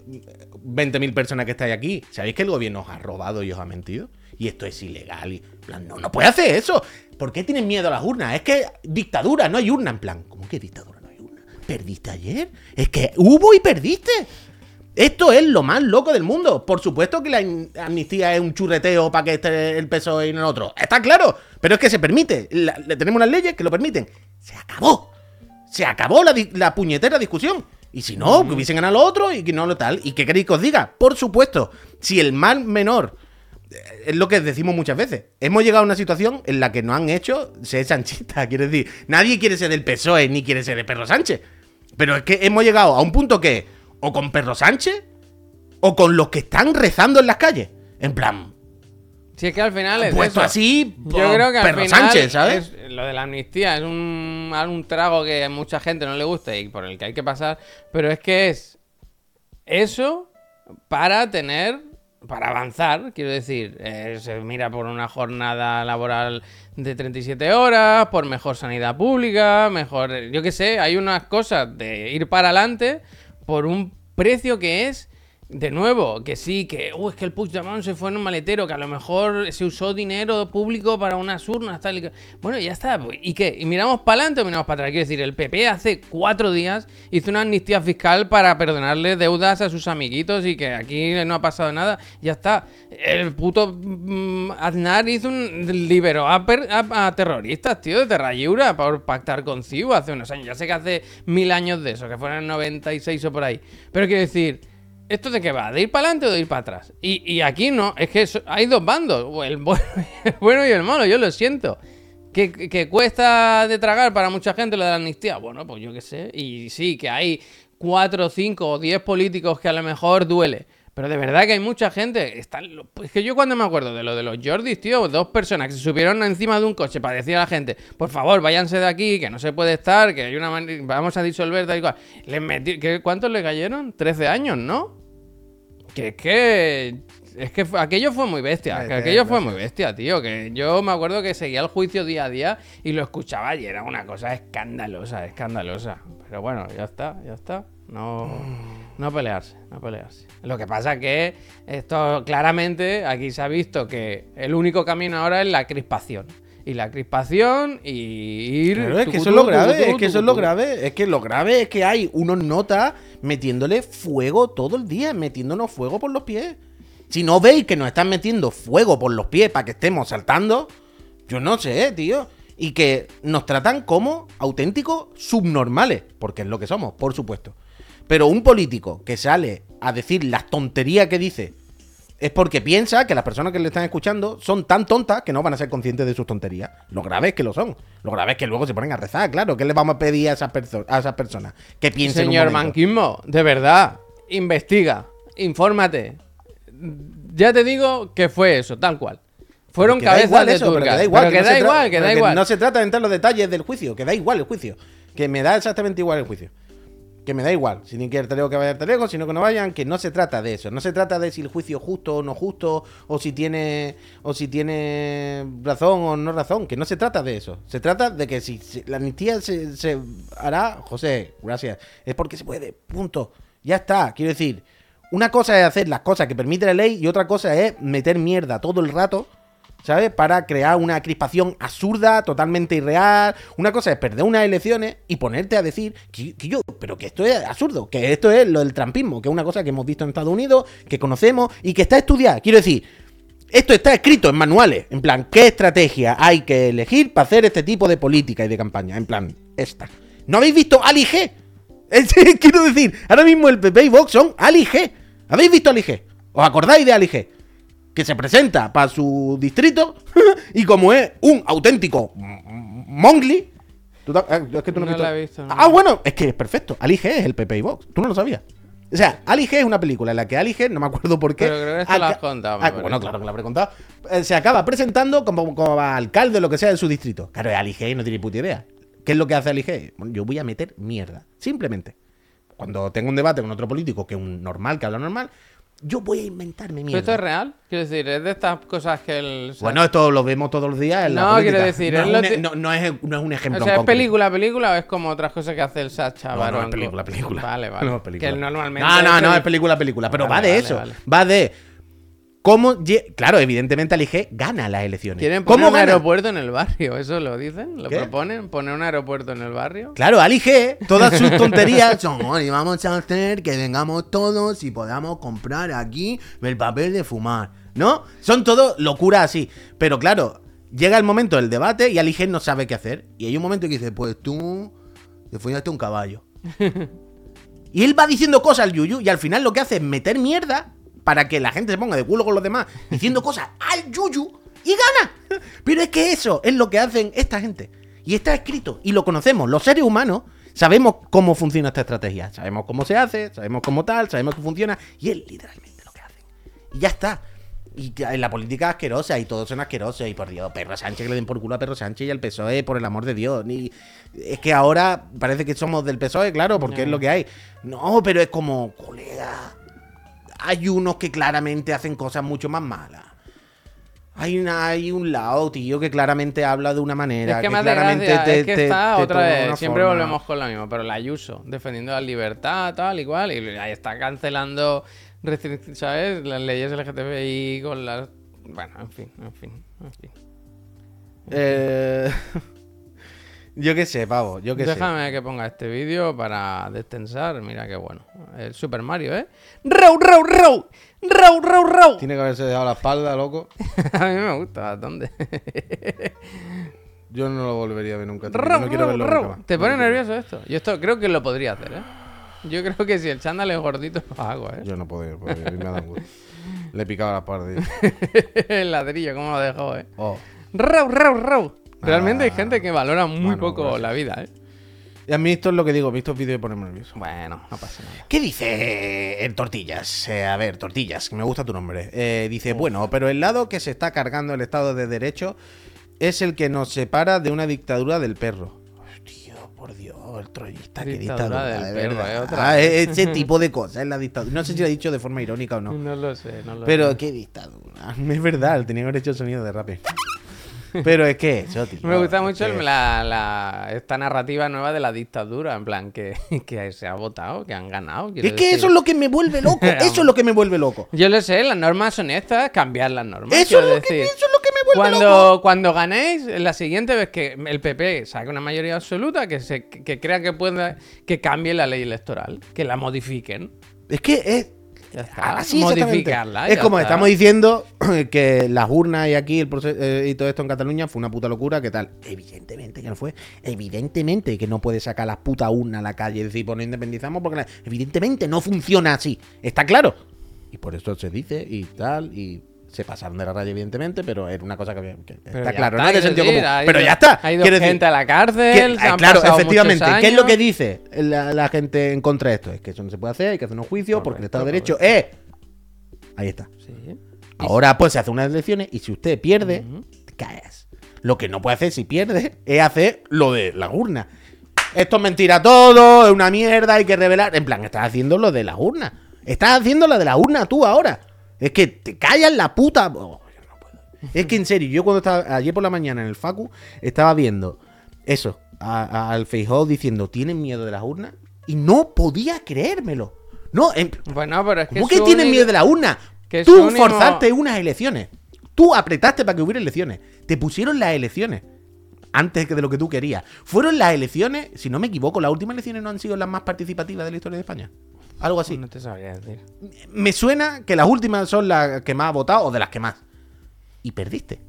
[0.65, 3.65] 20.000 personas que estáis aquí, ¿sabéis que el gobierno os ha robado y os ha
[3.65, 4.09] mentido?
[4.37, 5.33] Y esto es ilegal.
[5.33, 6.83] Y, plan, no, no puede hacer eso.
[7.17, 8.35] ¿Por qué tienen miedo a las urnas?
[8.35, 9.91] Es que dictadura, no hay urna.
[9.91, 11.41] En plan, ¿cómo que dictadura no hay urna?
[11.65, 12.51] ¿Perdiste ayer?
[12.75, 14.11] Es que hubo y perdiste.
[14.95, 16.65] Esto es lo más loco del mundo.
[16.65, 20.39] Por supuesto que la amnistía es un churreteo para que esté el PSOE y no
[20.39, 20.73] el otro.
[20.75, 21.37] Está claro.
[21.59, 22.45] Pero es que se permite.
[22.45, 24.09] Tenemos unas leyes que lo permiten.
[24.39, 25.11] Se acabó.
[25.69, 27.65] Se acabó la puñetera discusión.
[27.95, 30.01] Y si no, que hubiesen ganado los otros y que no lo tal.
[30.03, 30.95] ¿Y qué queréis que os diga?
[30.97, 31.71] Por supuesto,
[32.01, 33.15] si el mal menor
[33.71, 33.77] eh,
[34.07, 35.23] es lo que decimos muchas veces.
[35.39, 38.47] Hemos llegado a una situación en la que nos han hecho ser sanchistas.
[38.49, 41.39] Quiero decir, nadie quiere ser del PSOE ni quiere ser de Perro Sánchez.
[41.95, 43.65] Pero es que hemos llegado a un punto que,
[44.01, 45.05] o con Perro Sánchez,
[45.79, 47.69] o con los que están rezando en las calles.
[48.01, 48.54] En plan,
[49.37, 50.45] Si es que al final es puesto eso.
[50.45, 52.71] así, Yo creo que al final Sánchez, ¿sabes?
[52.73, 56.23] es- lo de la amnistía es un, un trago que a mucha gente no le
[56.23, 57.57] gusta y por el que hay que pasar,
[57.91, 58.77] pero es que es
[59.65, 60.31] eso
[60.87, 61.79] para tener,
[62.27, 66.41] para avanzar, quiero decir, eh, se mira por una jornada laboral
[66.75, 72.11] de 37 horas, por mejor sanidad pública, mejor, yo qué sé, hay unas cosas de
[72.11, 73.01] ir para adelante
[73.45, 75.09] por un precio que es
[75.47, 78.65] de nuevo, que sí, que uh, es que el Puigdemont se fue en un maletero,
[78.65, 82.11] que a lo mejor se usó dinero público para unas urnas, tal y que...
[82.41, 82.97] Bueno, ya está.
[82.97, 83.55] pues, ¿Y qué?
[83.59, 84.91] ¿Y miramos para adelante o miramos para atrás?
[84.91, 89.69] Quiero decir, el PP hace cuatro días hizo una amnistía fiscal para perdonarle deudas a
[89.69, 91.99] sus amiguitos y que aquí no ha pasado nada.
[92.23, 92.65] Ya está.
[92.89, 95.67] El puto mm, Aznar hizo un...
[95.87, 100.47] liberó a, per- a- terroristas, tío, de Terrayura por pactar con CIU hace unos años.
[100.47, 103.59] Ya sé que hace mil años de eso, que fueron en 96 o por ahí.
[103.91, 104.59] Pero quiero decir...
[105.07, 105.71] ¿Esto de qué va?
[105.71, 106.93] ¿De ir para adelante o de ir para atrás?
[107.01, 111.17] Y, y aquí no, es que hay dos bandos, el bueno, y el malo, yo
[111.17, 111.77] lo siento.
[112.33, 115.37] Que, que cuesta de tragar para mucha gente lo de la amnistía.
[115.37, 116.29] Bueno, pues yo qué sé.
[116.33, 117.39] Y sí, que hay
[117.77, 120.65] cuatro, cinco o diez políticos que a lo mejor duele.
[120.95, 122.39] Pero de verdad que hay mucha gente.
[122.39, 122.65] Están,
[123.03, 125.73] es que yo cuando me acuerdo de lo de los Jordis, tío, dos personas que
[125.73, 128.87] se subieron encima de un coche para decir a la gente, por favor, váyanse de
[128.87, 130.49] aquí, que no se puede estar, que hay una
[130.83, 131.95] vamos a disolver tal y cual.
[132.25, 133.91] Les metí, ¿qué- ¿Cuántos le cayeron?
[133.91, 134.97] 13 años, ¿no?
[135.93, 136.95] Que es que.
[137.37, 138.87] Es que aquello fue muy bestia.
[138.87, 140.21] Que aquello fue muy bestia, tío.
[140.21, 143.65] Que yo me acuerdo que seguía el juicio día a día y lo escuchaba y
[143.65, 145.97] era una cosa escandalosa, escandalosa.
[146.29, 147.65] Pero bueno, ya está, ya está.
[147.89, 148.31] No,
[148.97, 150.27] no pelearse, no pelearse.
[150.43, 151.35] Lo que pasa que
[151.67, 156.27] esto claramente aquí se ha visto que el único camino ahora es la crispación.
[156.67, 158.77] Y la crispación y ir.
[158.77, 161.05] Claro, es que eso es lo grave, es que eso es lo grave, es que
[161.05, 166.09] lo grave es que hay unos notas metiéndole fuego todo el día, metiéndonos fuego por
[166.09, 166.55] los pies.
[167.07, 170.67] Si no veis que nos están metiendo fuego por los pies para que estemos saltando,
[171.27, 172.27] yo no sé, tío.
[172.57, 177.53] Y que nos tratan como auténticos subnormales, porque es lo que somos, por supuesto.
[178.07, 181.53] Pero un político que sale a decir las tonterías que dice
[182.17, 185.43] es porque piensa que las personas que le están escuchando son tan tontas que no
[185.43, 186.69] van a ser conscientes de sus tonterías.
[186.89, 187.75] Lo grave es que lo son.
[188.03, 189.57] Lo grave es que luego se ponen a rezar, claro.
[189.57, 191.53] ¿Qué le vamos a pedir a esas, perso- a esas personas?
[191.79, 192.67] Que piensen un Señor momento.
[192.67, 193.99] Manquismo, de verdad,
[194.29, 196.17] investiga, infórmate.
[197.33, 199.19] Ya te digo que fue eso, tal cual.
[199.71, 200.93] Fueron Que da cabezas igual de eso, pero turcas.
[200.93, 201.23] que da igual.
[201.23, 202.35] Pero que no da se tra- igual, que da igual.
[202.35, 204.77] No se trata de entrar en los detalles del juicio, que da igual el juicio.
[205.15, 206.49] Que me da exactamente igual el juicio.
[207.25, 207.81] Que me da igual.
[207.85, 210.11] Si ni quiere telego que vaya al telego, sino que no vayan, que no se
[210.11, 210.69] trata de eso.
[210.71, 213.95] No se trata de si el juicio es justo o no justo, o si tiene,
[214.21, 216.67] o si tiene razón o no razón.
[216.67, 217.57] Que no se trata de eso.
[217.67, 219.99] Se trata de que si, si la amnistía se
[220.37, 222.73] hará, José, gracias, es porque se puede.
[222.73, 223.31] Punto.
[223.63, 224.13] Ya está.
[224.13, 224.63] Quiero decir,
[225.11, 228.19] una cosa es hacer las cosas que permite la ley y otra cosa es meter
[228.19, 229.27] mierda todo el rato.
[229.85, 230.11] ¿Sabes?
[230.11, 233.35] Para crear una crispación absurda, totalmente irreal.
[233.55, 237.23] Una cosa es perder unas elecciones y ponerte a decir que, yo, pero que esto
[237.23, 240.03] es absurdo, que esto es lo del trampismo, que es una cosa que hemos visto
[240.03, 242.41] en Estados Unidos, que conocemos y que está estudiada.
[242.41, 242.83] Quiero decir,
[243.49, 247.61] esto está escrito en manuales, en plan, ¿qué estrategia hay que elegir para hacer este
[247.61, 248.97] tipo de política y de campaña?
[248.97, 249.87] En plan, esta.
[250.25, 251.31] ¿No habéis visto Ali G?
[252.39, 254.91] Quiero decir, ahora mismo el PP y Vox son Ali G.
[255.29, 256.01] ¿Habéis visto Ali G?
[256.31, 257.34] ¿Os acordáis de Ali G?
[257.95, 259.95] Que se presenta para su distrito
[260.53, 263.51] y como es un auténtico mongli.
[264.05, 265.53] ¿tú te- ah, es que tú no, No la he visto, no.
[265.57, 266.77] Ah, bueno, es que es perfecto.
[266.79, 267.87] Ali G es el PP y Vox.
[267.93, 268.41] Tú no lo sabías.
[268.91, 271.17] O sea, Ali G es una película en la que Ali G, no me acuerdo
[271.19, 271.45] por qué.
[271.45, 273.69] Pero creo que esto lo aca- has contado, Ah, bueno, claro que lo habré contado.
[274.11, 277.31] Eh, se acaba presentando como, como alcalde o lo que sea de su distrito.
[277.31, 278.65] Claro, Ali G no tiene puta idea.
[279.03, 279.93] ¿Qué es lo que hace Ali G?
[279.97, 281.25] Bueno, yo voy a meter mierda.
[281.39, 281.95] Simplemente.
[282.55, 285.29] Cuando tengo un debate con otro político que es un normal, que habla normal,
[285.81, 286.99] yo voy a inventarme ¿Pero mierda.
[286.99, 287.53] esto es real?
[287.69, 289.55] Quiero decir, es de estas cosas que el...
[289.59, 291.51] Bueno, esto lo vemos todos los días en la No, política.
[291.51, 293.33] quiero decir, no, es es lo un, e- ti- no- no es, no es un
[293.33, 293.97] ejemplo O sea, ¿es concreto.
[293.97, 297.03] película, película o es como otras cosas que hace el Sacha No, no, es película,
[297.03, 297.41] película.
[297.41, 297.85] Vale, vale.
[297.89, 298.31] No, es película.
[298.31, 298.89] Que normalmente...
[298.89, 300.09] No, no, no, es película, película.
[300.09, 300.75] Pero Vale, va de vale, eso.
[300.75, 300.93] vale.
[301.11, 301.51] Va de
[302.45, 302.75] cómo.
[303.17, 305.19] Claro, evidentemente Ali G gana las elecciones.
[305.19, 305.91] Quieren poner ¿Cómo un gana?
[305.93, 307.81] aeropuerto en el barrio, ¿eso lo dicen?
[307.81, 307.97] ¿Lo ¿Qué?
[307.97, 308.49] proponen?
[308.49, 309.95] ¿Poner un aeropuerto en el barrio?
[309.95, 314.69] Claro, Ali G, todas sus tonterías son, "Oye, vamos a hacer que vengamos todos y
[314.69, 317.51] podamos comprar aquí el papel de fumar.
[317.73, 318.03] ¿No?
[318.21, 319.49] Son todo locuras así.
[319.77, 320.41] Pero claro,
[320.71, 323.07] llega el momento del debate y Ali G no sabe qué hacer.
[323.17, 324.71] Y hay un momento que dice, pues tú
[325.31, 326.23] te follaste un caballo.
[327.73, 330.19] y él va diciendo cosas al Yuyu y al final lo que hace es meter
[330.19, 330.74] mierda
[331.05, 334.39] para que la gente se ponga de culo con los demás diciendo cosas al Yuyu
[334.65, 335.41] y gana.
[335.63, 337.71] Pero es que eso es lo que hacen esta gente.
[338.03, 339.49] Y está escrito y lo conocemos.
[339.49, 342.33] Los seres humanos sabemos cómo funciona esta estrategia.
[342.33, 344.77] Sabemos cómo se hace, sabemos cómo tal, sabemos que funciona.
[344.99, 346.23] Y es literalmente lo que hacen.
[346.73, 347.21] Y ya está.
[347.77, 350.07] Y la política es asquerosa y todos son asquerosos.
[350.07, 352.19] Y por Dios, Perro Sánchez que le den por culo a Perro Sánchez y al
[352.19, 353.45] PSOE, por el amor de Dios.
[353.45, 353.71] Ni...
[354.13, 357.25] Es que ahora parece que somos del PSOE, claro, porque es lo que hay.
[357.63, 359.55] No, pero es como, colega.
[360.39, 363.03] Hay unos que claramente hacen cosas mucho más malas.
[364.17, 367.37] Hay, una, hay un lado, tío, que claramente habla de una manera.
[367.37, 369.83] Es que, más de claramente gracia, te- es que te- está te otra vez, siempre
[369.83, 369.95] forma.
[369.97, 373.73] volvemos con lo mismo, pero la Ayuso, defendiendo la libertad, tal y cual, y ahí
[373.73, 374.85] está cancelando,
[375.73, 376.23] ¿sabes?
[376.25, 378.07] Las leyes LGTBI con las...
[378.47, 380.11] Bueno, en fin, en fin, en fin.
[381.31, 382.09] Eh,
[383.55, 384.71] yo qué sé, pavo, yo qué sé.
[384.71, 388.01] Déjame que ponga este vídeo para destensar, mira qué bueno.
[388.37, 389.27] El Super Mario, ¿eh?
[389.63, 390.67] ¡Row, row, row!
[391.01, 391.97] ¡Row, row, row!
[391.97, 393.47] Tiene que haberse dejado la espalda, loco.
[393.93, 395.11] A mí me gusta bastante.
[397.09, 398.27] Yo no lo volvería a ver nunca.
[398.29, 399.23] Row, no quiero row, verlo row.
[399.23, 399.45] nunca más.
[399.45, 400.41] ¿Te pone nervioso esto?
[400.47, 401.81] Yo esto creo que lo podría hacer, ¿eh?
[402.49, 404.61] Yo creo que si el chándal es gordito lo hago, ¿eh?
[404.65, 406.03] Yo no puedo, porque a mí me da gusto.
[406.73, 407.63] Le he picado la espalda.
[408.49, 409.85] el ladrillo, cómo lo dejó, ¿eh?
[409.95, 410.17] Oh.
[410.53, 411.64] Rau, rau, rau.
[411.85, 413.81] Realmente hay gente que valora muy Bueno, poco gracias.
[413.81, 414.29] la vida, ¿eh?
[415.07, 416.93] Y a mí esto es lo que digo, mí estos vídeos me ponen nervioso.
[416.95, 418.05] Bueno, no pasa nada.
[418.07, 420.07] ¿Qué dice en Tortillas?
[420.09, 421.89] Eh, a ver, Tortillas, que me gusta tu nombre.
[421.93, 425.35] Eh, dice, bueno, pero el lado que se está cargando el Estado de Derecho
[425.99, 428.59] es el que nos separa de una dictadura del perro.
[429.03, 432.15] Tío, por Dios, el trollista, qué Dictadura del de perro, verdad.
[432.15, 432.89] eh, otra Ah, vez.
[432.89, 434.33] ese tipo de cosas es la dictadura.
[434.33, 435.71] No sé si lo ha dicho de forma irónica o no.
[435.73, 436.97] No lo sé, no lo Pero sé.
[436.97, 437.93] qué dictadura.
[438.09, 439.79] Es verdad, tenía que haber hecho el sonido de rape.
[440.83, 441.79] Pero es que eso, tío.
[441.83, 446.13] Me gusta mucho que- la, la- esta narrativa nueva de la dictadura, en plan, que,
[446.45, 448.09] que se ha votado, que han ganado.
[448.09, 448.47] Es que decir.
[448.57, 449.59] eso es lo que me vuelve loco.
[449.65, 450.89] Eso es lo que me vuelve loco.
[450.91, 453.37] Yo lo sé, las normas son estas, cambiar las normas.
[453.37, 453.99] Eso es lo que, decir.
[454.01, 455.05] eso es lo que me vuelve loco.
[455.05, 459.67] Cuando, cuando ganéis, la siguiente vez que el PP saque una mayoría absoluta, que se
[459.69, 463.51] que crea que pueda que cambie la ley electoral, que la modifiquen.
[463.89, 464.51] Es que es.
[464.95, 465.37] Ya está.
[465.37, 465.85] Así exactamente.
[465.85, 466.47] Modificarla.
[466.47, 466.87] Es ya como está.
[466.89, 467.65] estamos diciendo
[468.11, 471.11] que las urnas y aquí el proceso eh, y todo esto en Cataluña fue una
[471.11, 471.89] puta locura, ¿qué tal?
[472.05, 473.13] Evidentemente que no fue.
[473.43, 476.63] Evidentemente que no puede sacar las putas urnas a la calle y decir, pues nos
[476.65, 479.19] independizamos porque la- evidentemente no funciona así.
[479.41, 479.95] Está claro.
[480.51, 482.41] Y por eso se dice y tal y
[482.75, 485.51] se pasaron de la raya evidentemente, pero era una cosa que, había- que está ya
[485.53, 486.63] claro, está, no de sentido decir, común.
[486.65, 487.19] Pero ya está.
[487.23, 489.85] Ha ido decir, gente a la que- cárcel, se ah, han claro, pasado efectivamente.
[490.01, 492.51] ¿Qué es lo que dice la, la gente en contra de esto?
[492.51, 494.45] Es que eso no se puede hacer, hay que hacer unos juicios porque el Estado
[494.45, 495.05] de Derecho es.
[496.17, 496.49] Ahí está.
[496.59, 496.73] Sí.
[497.37, 499.63] Ahora pues se hace unas elecciones y si usted pierde,
[500.05, 500.67] te caes.
[501.01, 504.07] Lo que no puede hacer si pierde es hacer lo de la urna.
[504.73, 507.35] Esto es mentira todo, es una mierda, hay que revelar.
[507.35, 509.01] En plan, estás haciendo lo de la urna.
[509.25, 510.99] Estás haciendo lo de la urna tú ahora.
[511.39, 512.87] Es que te callas la puta.
[512.87, 513.19] Oh,
[514.01, 514.09] no.
[514.13, 516.49] Es que en serio, yo cuando estaba ayer por la mañana en el Facu,
[516.81, 517.59] estaba viendo
[518.05, 521.13] eso, a- a- al Feijóo diciendo, ¿tienen miedo de las urnas?
[521.47, 523.13] Y no podía creérmelo.
[523.51, 524.75] No, en- Bueno, pero es que.
[524.75, 525.97] ¿Cómo que tienen miedo de la urna?
[526.27, 528.09] que Tú único- forzaste unas elecciones.
[528.55, 529.99] Tú apretaste para que hubiera elecciones.
[530.27, 531.43] Te pusieron las elecciones.
[532.13, 533.23] Antes de lo que tú querías.
[533.43, 536.41] Fueron las elecciones, si no me equivoco, las últimas elecciones no han sido las más
[536.43, 537.69] participativas de la historia de España.
[538.19, 538.57] Algo así.
[538.57, 539.39] No te sabría decir.
[539.89, 542.79] Me suena que las últimas son las que más ha votado o de las que
[542.79, 542.95] más.
[543.81, 544.41] Y perdiste.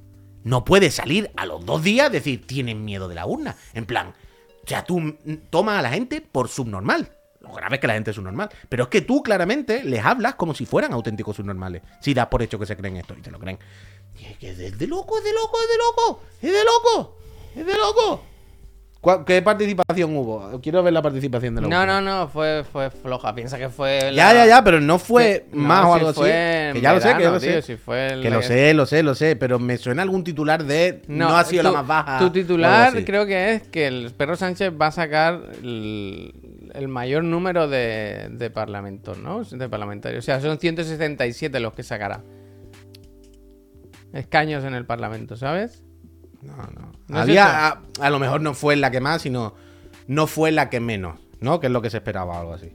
[0.44, 3.56] No puedes salir a los dos días decir, tienen miedo de la urna.
[3.74, 4.14] En plan,
[4.64, 5.16] o sea, tú
[5.50, 7.12] tomas a la gente por subnormal.
[7.40, 8.50] Lo grave es que la gente es subnormal.
[8.68, 11.82] Pero es que tú claramente les hablas como si fueran auténticos subnormales.
[12.00, 13.58] Si das por hecho que se creen esto y te lo creen.
[14.18, 16.22] Y es que es de loco, es de loco, es de loco.
[16.42, 17.16] Es de loco.
[17.54, 18.35] Es de loco.
[19.06, 20.60] ¿Cuál- ¿Qué participación hubo?
[20.60, 23.32] Quiero ver la participación de los No, no, no, fue, fue floja.
[23.36, 24.00] Piensa que fue.
[24.12, 26.22] Ya, la- ya, ya, pero no fue más no, o algo así.
[26.22, 27.62] Que ya lo sé, que ya lo sé.
[27.62, 30.64] si fue el- Que lo sé, lo sé, lo sé, pero me suena algún titular
[30.64, 32.18] de no, ha sido tu- la más baja.
[32.18, 36.34] Tu titular creo que es que el perro Sánchez va a sacar el,
[36.74, 39.44] el mayor número de, de parlamentos, ¿no?
[39.44, 40.24] De parlamentarios.
[40.24, 42.24] O sea, son 167 los que sacará.
[44.12, 45.84] Escaños en el parlamento, ¿sabes?
[46.42, 46.92] No, no.
[47.08, 49.54] ¿No es Había, a, a lo mejor no fue la que más, sino
[50.06, 51.60] no fue la que menos, ¿no?
[51.60, 52.72] Que es lo que se esperaba, algo así.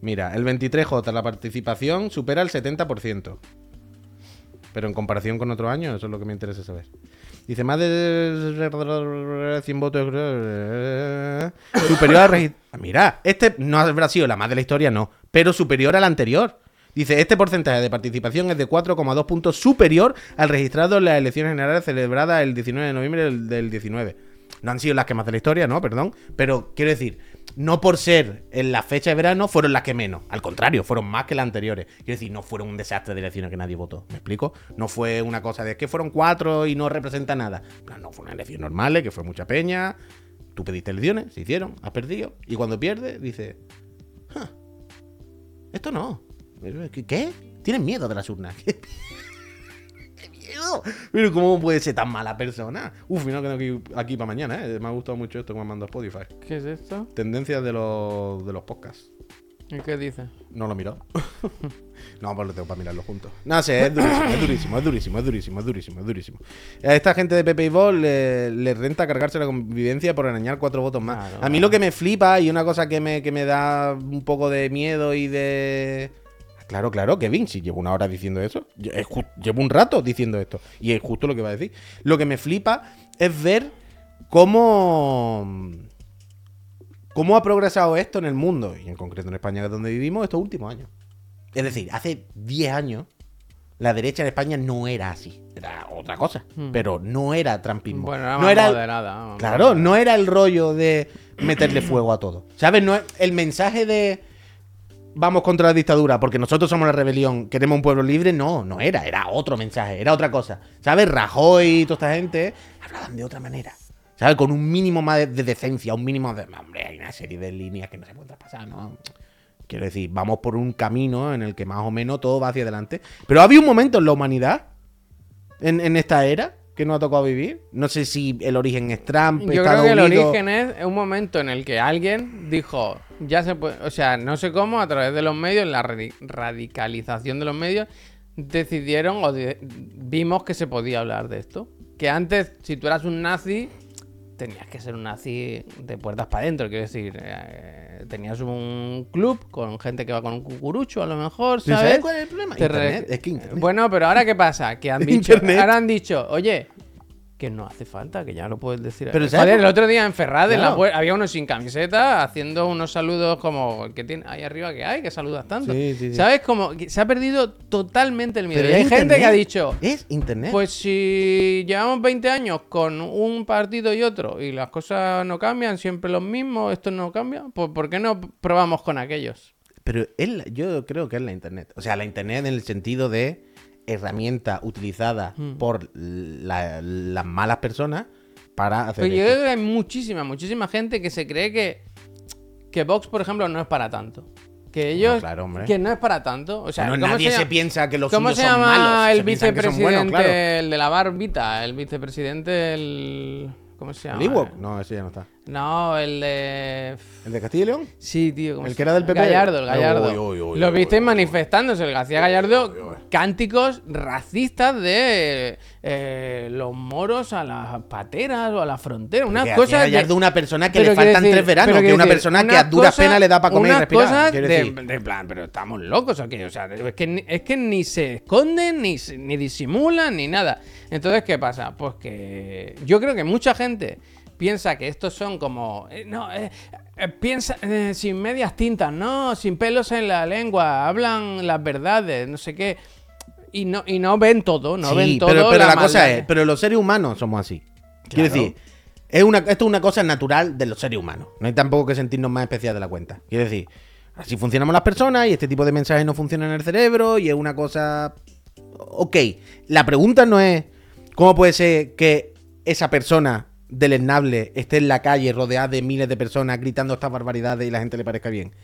[0.00, 3.38] Mira, el 23J, la participación supera el 70%.
[4.72, 6.84] Pero en comparación con otro año, eso es lo que me interesa saber.
[7.46, 10.08] Dice, más de 100 votos.
[10.12, 11.50] eh,
[11.88, 12.58] Superior registro.
[12.80, 15.10] Mira, este no habrá sido la más de la historia, no.
[15.30, 16.58] Pero superior al anterior.
[16.96, 21.52] Dice, este porcentaje de participación es de 4,2 puntos superior al registrado en las elecciones
[21.52, 24.16] generales celebradas el 19 de noviembre del, del 19.
[24.62, 25.82] No han sido las que más de la historia, ¿no?
[25.82, 26.14] Perdón.
[26.36, 27.18] Pero quiero decir,
[27.54, 30.22] no por ser en la fecha de verano fueron las que menos.
[30.30, 31.84] Al contrario, fueron más que las anteriores.
[31.98, 34.06] Quiero decir, no fueron un desastre de elecciones que nadie votó.
[34.08, 34.54] ¿Me explico?
[34.78, 37.60] No fue una cosa de que fueron cuatro y no representa nada.
[37.84, 39.98] Plan, No, fue una elección normal, que fue mucha peña.
[40.54, 42.36] Tú pediste elecciones, se hicieron, has perdido.
[42.46, 43.56] Y cuando pierdes, dices,
[44.34, 44.48] "Huh,
[45.74, 46.25] esto no.
[47.06, 47.32] ¿Qué?
[47.62, 48.54] ¿Tienes miedo de las urnas?
[48.56, 48.78] ¿Qué?
[50.16, 50.82] ¿Qué miedo?
[51.12, 52.92] Pero ¿cómo puede ser tan mala persona?
[53.08, 54.78] Uf, mira que tengo ir aquí para mañana, ¿eh?
[54.80, 56.24] Me ha gustado mucho esto que me mandó Spotify.
[56.46, 57.06] ¿Qué es esto?
[57.14, 59.10] Tendencias de los, de los podcasts.
[59.68, 60.26] ¿Y qué dice?
[60.50, 60.98] No lo miró.
[62.20, 63.32] no, pues lo tengo para mirarlo juntos.
[63.44, 66.38] No sé, es durísimo, es durísimo, es durísimo, es durísimo, es durísimo, es durísimo.
[66.84, 70.58] A esta gente de Pepe y Ball le, le renta cargarse la convivencia por arañar
[70.58, 71.30] cuatro votos más.
[71.30, 73.94] Claro, a mí lo que me flipa y una cosa que me, que me da
[73.94, 76.12] un poco de miedo y de...
[76.66, 78.66] Claro, claro, Kevin, si llevo una hora diciendo eso.
[78.76, 80.60] Llevo un rato diciendo esto.
[80.80, 81.72] Y es justo lo que va a decir.
[82.02, 82.82] Lo que me flipa
[83.18, 83.70] es ver
[84.28, 85.46] cómo
[87.16, 89.88] cómo ha progresado esto en el mundo, y en concreto en España, que es donde
[89.88, 90.90] vivimos, estos últimos años.
[91.54, 93.06] Es decir, hace 10 años,
[93.78, 95.42] la derecha en España no era así.
[95.54, 96.44] Era otra cosa.
[96.54, 96.72] Hmm.
[96.72, 98.02] Pero no era trampismo.
[98.02, 99.36] Bueno, era no era moderada.
[99.38, 102.46] Claro, no era el rollo de meterle fuego a todo.
[102.56, 102.82] ¿Sabes?
[102.82, 104.22] No el mensaje de
[105.16, 108.80] vamos contra la dictadura porque nosotros somos la rebelión, queremos un pueblo libre, no, no
[108.80, 110.60] era, era otro mensaje, era otra cosa.
[110.80, 111.08] ¿Sabes?
[111.08, 112.54] Rajoy y toda esta gente
[112.84, 113.72] hablaban de otra manera.
[114.14, 114.36] ¿Sabes?
[114.36, 116.42] Con un mínimo más de, de decencia, un mínimo de...
[116.58, 118.96] Hombre, hay una serie de líneas que no se pueden traspasar, ¿no?
[119.66, 122.62] Quiero decir, vamos por un camino en el que más o menos todo va hacia
[122.62, 123.00] adelante.
[123.26, 124.66] Pero había un momento en la humanidad,
[125.60, 127.62] en, en esta era, que nos ha tocado vivir.
[127.72, 130.84] No sé si el origen es Trump, Yo Estados creo que el Unidos- origen es
[130.84, 134.80] un momento en el que alguien dijo, ya se puede, o sea, no sé cómo,
[134.80, 137.88] a través de los medios, la radi- radicalización de los medios,
[138.36, 141.68] decidieron o de- vimos que se podía hablar de esto.
[141.98, 143.70] Que antes, si tú eras un nazi,
[144.36, 149.50] tenías que ser un nazi de puertas para adentro, quiero decir, eh, tenías un club
[149.50, 151.90] con gente que va con un cucurucho, a lo mejor, ¿Pero ¿sabes?
[151.92, 152.54] ¿Sabes cuál es el problema?
[152.56, 153.58] Te re- Internet, es que internet.
[153.58, 154.78] Bueno, pero ahora qué pasa?
[154.78, 155.58] Que han dicho, Internet.
[155.60, 156.66] ahora han dicho, oye,
[157.38, 159.08] que no hace falta, que ya lo puedes decir.
[159.12, 160.82] Pero Joder, ¿sabes por- el otro día en Ferrad en Claro.
[160.94, 165.10] había uno sin camiseta haciendo unos saludos como que tiene ahí arriba que hay, que
[165.10, 165.72] saludas tanto.
[165.72, 166.14] Sí, sí, sí.
[166.14, 166.40] ¿Sabes?
[166.78, 168.62] Que se ha perdido totalmente el miedo.
[168.62, 170.50] Pero Y hay gente que ha dicho, Es internet.
[170.50, 175.76] pues si llevamos 20 años con un partido y otro y las cosas no cambian,
[175.76, 179.54] siempre los mismos, esto no cambia, pues ¿por qué no probamos con aquellos?
[179.84, 181.72] Pero es la- yo creo que es la internet.
[181.76, 183.52] O sea, la internet en el sentido de
[183.86, 185.54] herramienta utilizada Hmm.
[185.56, 188.06] por la- las malas personas
[188.54, 191.82] para hacer Pero yo creo que hay muchísima, muchísima gente que se cree que,
[192.72, 194.24] que Vox, por ejemplo, no es para tanto.
[194.72, 195.20] Que ellos.
[195.20, 195.64] claro, hombre.
[195.64, 196.62] que no es para tanto.
[196.62, 199.18] O sea, Bueno, ¿cómo nadie se, piensa que los ¿Cómo se son llama malos.
[199.26, 200.28] el Se son buenos, vicepresidente, claro.
[200.28, 201.64] el de la barbita?
[201.64, 203.50] El vicepresidente, el.
[203.78, 204.20] ¿Cómo se llama?
[204.22, 204.54] ¿El Ewok?
[204.56, 205.26] No, ese ya no está.
[205.46, 206.96] No, el de.
[207.24, 207.86] ¿El de Castilla y León?
[207.98, 208.56] Sí, tío.
[208.56, 209.04] ¿cómo ¿El que era del?
[209.06, 209.18] PP?
[209.18, 210.08] Gallardo, el Gallardo.
[210.28, 211.00] Uy, uy, Lo uy.
[211.00, 212.74] manifestándose, el García Gallardo,
[213.06, 219.26] cánticos racistas de eh, los moros a las pateras o a la frontera.
[219.26, 219.82] Una cosa.
[219.82, 222.64] hacía Gallardo una persona que le faltan decir- tres veranos, que una persona que a
[222.64, 224.32] duras cosa- penas le da para comer y respirar.
[224.32, 226.42] de, de plan, pero estamos locos aquí.
[226.42, 230.60] O sea, es que, ni- es que ni se esconden, ni, ni disimulan, ni nada.
[230.90, 231.76] Entonces, ¿qué pasa?
[231.76, 233.98] Pues que yo creo que mucha gente
[234.36, 235.88] piensa que estos son como.
[235.90, 236.50] eh, no, eh,
[236.98, 237.56] eh, piensa
[237.92, 242.76] sin medias tintas, no, sin pelos en la lengua, hablan las verdades, no sé qué.
[243.56, 245.30] Y no, y no ven todo, no Sí, ven todo.
[245.30, 247.62] pero, pero la, cosa es, pero los seres humanos somos así.
[248.08, 248.34] Quiero Claro.
[248.34, 248.56] decir,
[249.08, 251.28] es una, esto es una cosa natural de los seres humanos.
[251.40, 253.20] No hay tampoco que sentirnos más especiales de la cuenta.
[253.28, 253.66] Quiero decir,
[254.14, 257.28] así funcionamos las personas y este tipo de mensajes no funcionan en el cerebro y
[257.30, 258.14] es una cosa...
[258.78, 259.16] Ok,
[259.68, 260.64] la pregunta no es
[261.14, 262.34] cómo puede ser que
[262.66, 267.66] esa persona deleznable esté en la calle rodeada de miles de personas gritando estas barbaridades
[267.66, 268.54] y la gente le parezca bien.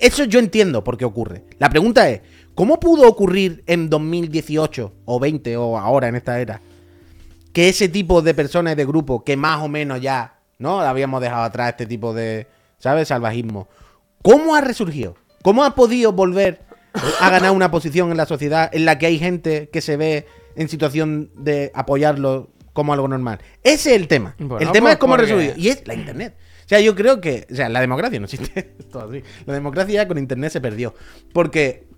[0.00, 1.44] Eso yo entiendo por qué ocurre.
[1.58, 2.20] La pregunta es,
[2.54, 6.60] ¿cómo pudo ocurrir en 2018 o 20 o ahora en esta era
[7.52, 10.80] que ese tipo de personas y de grupo que más o menos ya, ¿no?
[10.80, 12.46] Habíamos dejado atrás este tipo de,
[12.78, 13.08] ¿sabes?
[13.08, 13.68] Salvajismo.
[14.22, 15.16] ¿Cómo ha resurgido?
[15.42, 16.60] ¿Cómo ha podido volver
[17.20, 20.26] a ganar una posición en la sociedad en la que hay gente que se ve
[20.54, 23.40] en situación de apoyarlo como algo normal?
[23.64, 24.36] Ese es el tema.
[24.38, 25.54] Bueno, el tema pues es cómo ha porque- resurgido.
[25.56, 26.36] Y es la internet.
[26.66, 28.62] O sea, yo creo que, o sea, la democracia no existe.
[28.92, 29.24] Todo así.
[29.44, 30.94] La democracia con internet se perdió.
[31.32, 31.88] Porque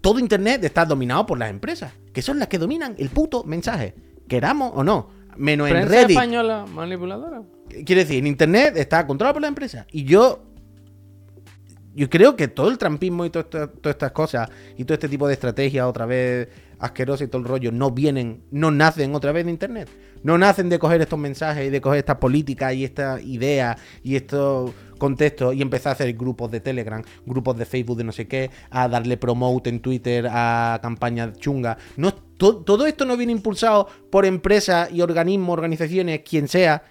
[0.00, 3.94] todo internet está dominado por las empresas, que son las que dominan el puto mensaje,
[4.28, 5.08] queramos o no.
[5.36, 6.10] Menos en ¿Prensa Reddit.
[6.10, 7.42] española manipuladora?
[7.84, 9.86] Quiero decir, en internet está controlado por la empresa.
[9.92, 10.42] Y yo.
[11.94, 15.08] Yo creo que todo el trampismo y todo esto- todas estas cosas y todo este
[15.08, 19.32] tipo de estrategias otra vez asquerosas y todo el rollo no vienen, no nacen otra
[19.32, 19.88] vez de internet.
[20.22, 24.16] No nacen de coger estos mensajes y de coger estas políticas y estas ideas y
[24.16, 28.26] estos contextos y empezar a hacer grupos de Telegram, grupos de Facebook de no sé
[28.26, 31.76] qué, a darle promote en Twitter a campañas chungas.
[31.96, 36.82] No, to- todo esto no viene impulsado por empresas y organismos, organizaciones, quien sea,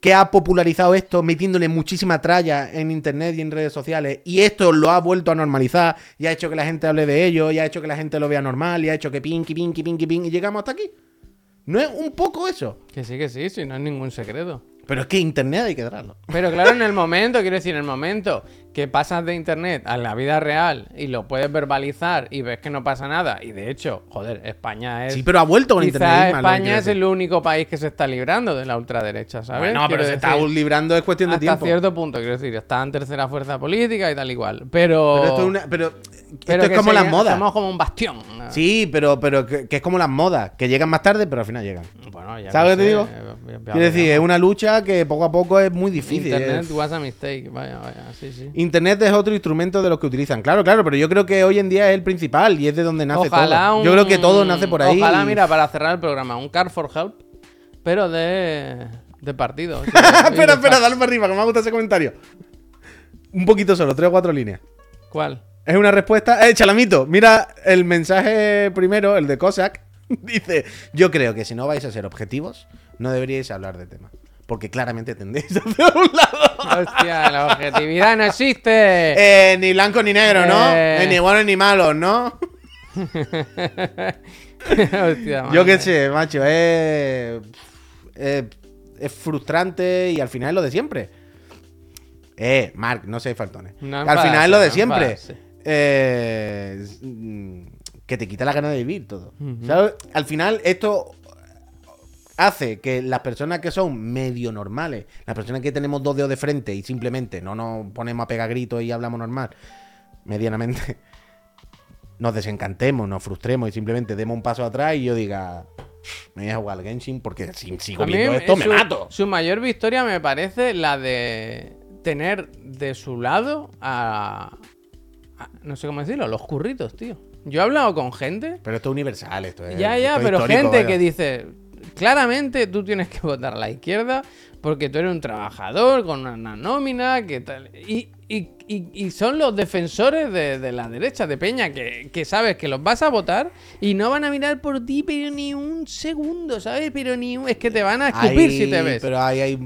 [0.00, 4.70] que ha popularizado esto metiéndole muchísima tralla en internet y en redes sociales y esto
[4.70, 7.58] lo ha vuelto a normalizar y ha hecho que la gente hable de ello y
[7.58, 10.06] ha hecho que la gente lo vea normal y ha hecho que pinky, pinky, pinky,
[10.06, 10.90] ping y llegamos hasta aquí.
[11.64, 12.78] ¿No es un poco eso?
[12.92, 14.62] Que sí, que sí, sí, no es ningún secreto.
[14.86, 16.16] Pero es que internet hay que darlo.
[16.28, 18.44] Pero claro, en el momento, quiero decir, en el momento
[18.76, 22.68] que pasas de internet a la vida real y lo puedes verbalizar y ves que
[22.68, 25.14] no pasa nada, y de hecho, joder, España es.
[25.14, 26.34] Sí, pero ha vuelto con internet.
[26.34, 29.72] España es el único país que se está librando de la ultraderecha, ¿sabes?
[29.72, 31.64] Bueno, pero se está librando es cuestión de Hasta tiempo.
[31.64, 34.66] cierto punto, quiero decir, está en tercera fuerza política y tal igual.
[34.70, 35.20] Pero.
[35.22, 37.32] Pero esto es, una- pero esto pero es que como las modas.
[37.32, 38.18] Somos como un bastión.
[38.36, 38.50] ¿no?
[38.52, 41.46] Sí, pero, pero que, que es como las modas, que llegan más tarde, pero al
[41.46, 41.84] final llegan.
[42.12, 43.08] Bueno, ya ¿Sabes lo que te digo?
[43.64, 46.26] Quiero decir, es una lucha que poco a poco es muy difícil.
[46.26, 47.48] Internet es- was a mistake.
[47.50, 48.50] Vaya, vaya, sí, sí.
[48.66, 50.42] Internet es otro instrumento de los que utilizan.
[50.42, 52.82] Claro, claro, pero yo creo que hoy en día es el principal y es de
[52.82, 53.78] donde nace Ojalá todo.
[53.78, 55.00] un- Yo creo que todo nace por ahí.
[55.00, 57.14] Ojalá, mira, para cerrar el programa, un Car for Help,
[57.82, 58.86] pero de,
[59.20, 59.82] de partido.
[59.84, 62.12] sí, espera, espera, dale para arriba, que me gusta ese comentario.
[63.32, 64.60] Un poquito solo, tres o cuatro líneas.
[65.10, 65.42] ¿Cuál?
[65.64, 66.48] Es una respuesta.
[66.48, 67.06] ¡Eh, Chalamito!
[67.06, 69.82] Mira el mensaje primero, el de Cossack.
[70.08, 72.66] Dice: Yo creo que si no vais a ser objetivos,
[72.98, 74.10] no deberíais hablar de tema.
[74.46, 76.82] Porque claramente tendéis hacia un lado.
[76.82, 79.52] Hostia, la objetividad no existe.
[79.52, 80.72] Eh, ni blanco ni negro, ¿no?
[80.72, 81.02] Eh.
[81.02, 82.38] Eh, ni buenos ni malos, ¿no?
[84.66, 87.40] Hostia, Yo qué sé, macho, es,
[88.14, 88.44] es,
[88.98, 91.10] es frustrante y al final es lo de siempre.
[92.36, 93.74] Eh, Mark, no seas faltones.
[93.80, 95.18] No al final es lo de no siempre.
[95.64, 97.62] Eh, mm,
[98.06, 99.34] que te quita la gana de vivir todo.
[99.66, 99.94] ¿Sabes?
[100.12, 101.12] Al final esto
[102.36, 106.36] hace que las personas que son medio normales, las personas que tenemos dos dedos de
[106.36, 109.50] frente y simplemente no nos ponemos a pegar gritos y hablamos normal,
[110.24, 110.98] medianamente,
[112.18, 115.66] nos desencantemos, nos frustremos y simplemente demos un paso atrás y yo diga,
[116.34, 119.06] me voy a jugar al Genshin porque si sigo viendo esto me su, mato.
[119.10, 124.56] Su mayor victoria me parece la de tener de su lado a,
[125.38, 127.18] a- no sé cómo decirlo, los curritos, tío.
[127.44, 129.78] Yo he hablado con gente Pero esto es universal, esto es.
[129.78, 130.86] Ya, ya, esto es pero gente vaya.
[130.86, 131.46] que dice,
[131.96, 134.22] claramente tú tienes que votar a la izquierda
[134.60, 137.70] porque tú eres un trabajador con una nómina, que tal.
[137.74, 142.24] Y, y- y- y son los defensores de, de la derecha, de Peña, que, que
[142.24, 145.54] sabes que los vas a votar y no van a mirar por ti, pero ni
[145.54, 146.90] un segundo, ¿sabes?
[146.92, 147.48] Pero ni un...
[147.48, 149.00] Es que te van a escupir si te ves.
[149.00, 149.58] Pero ahí hay.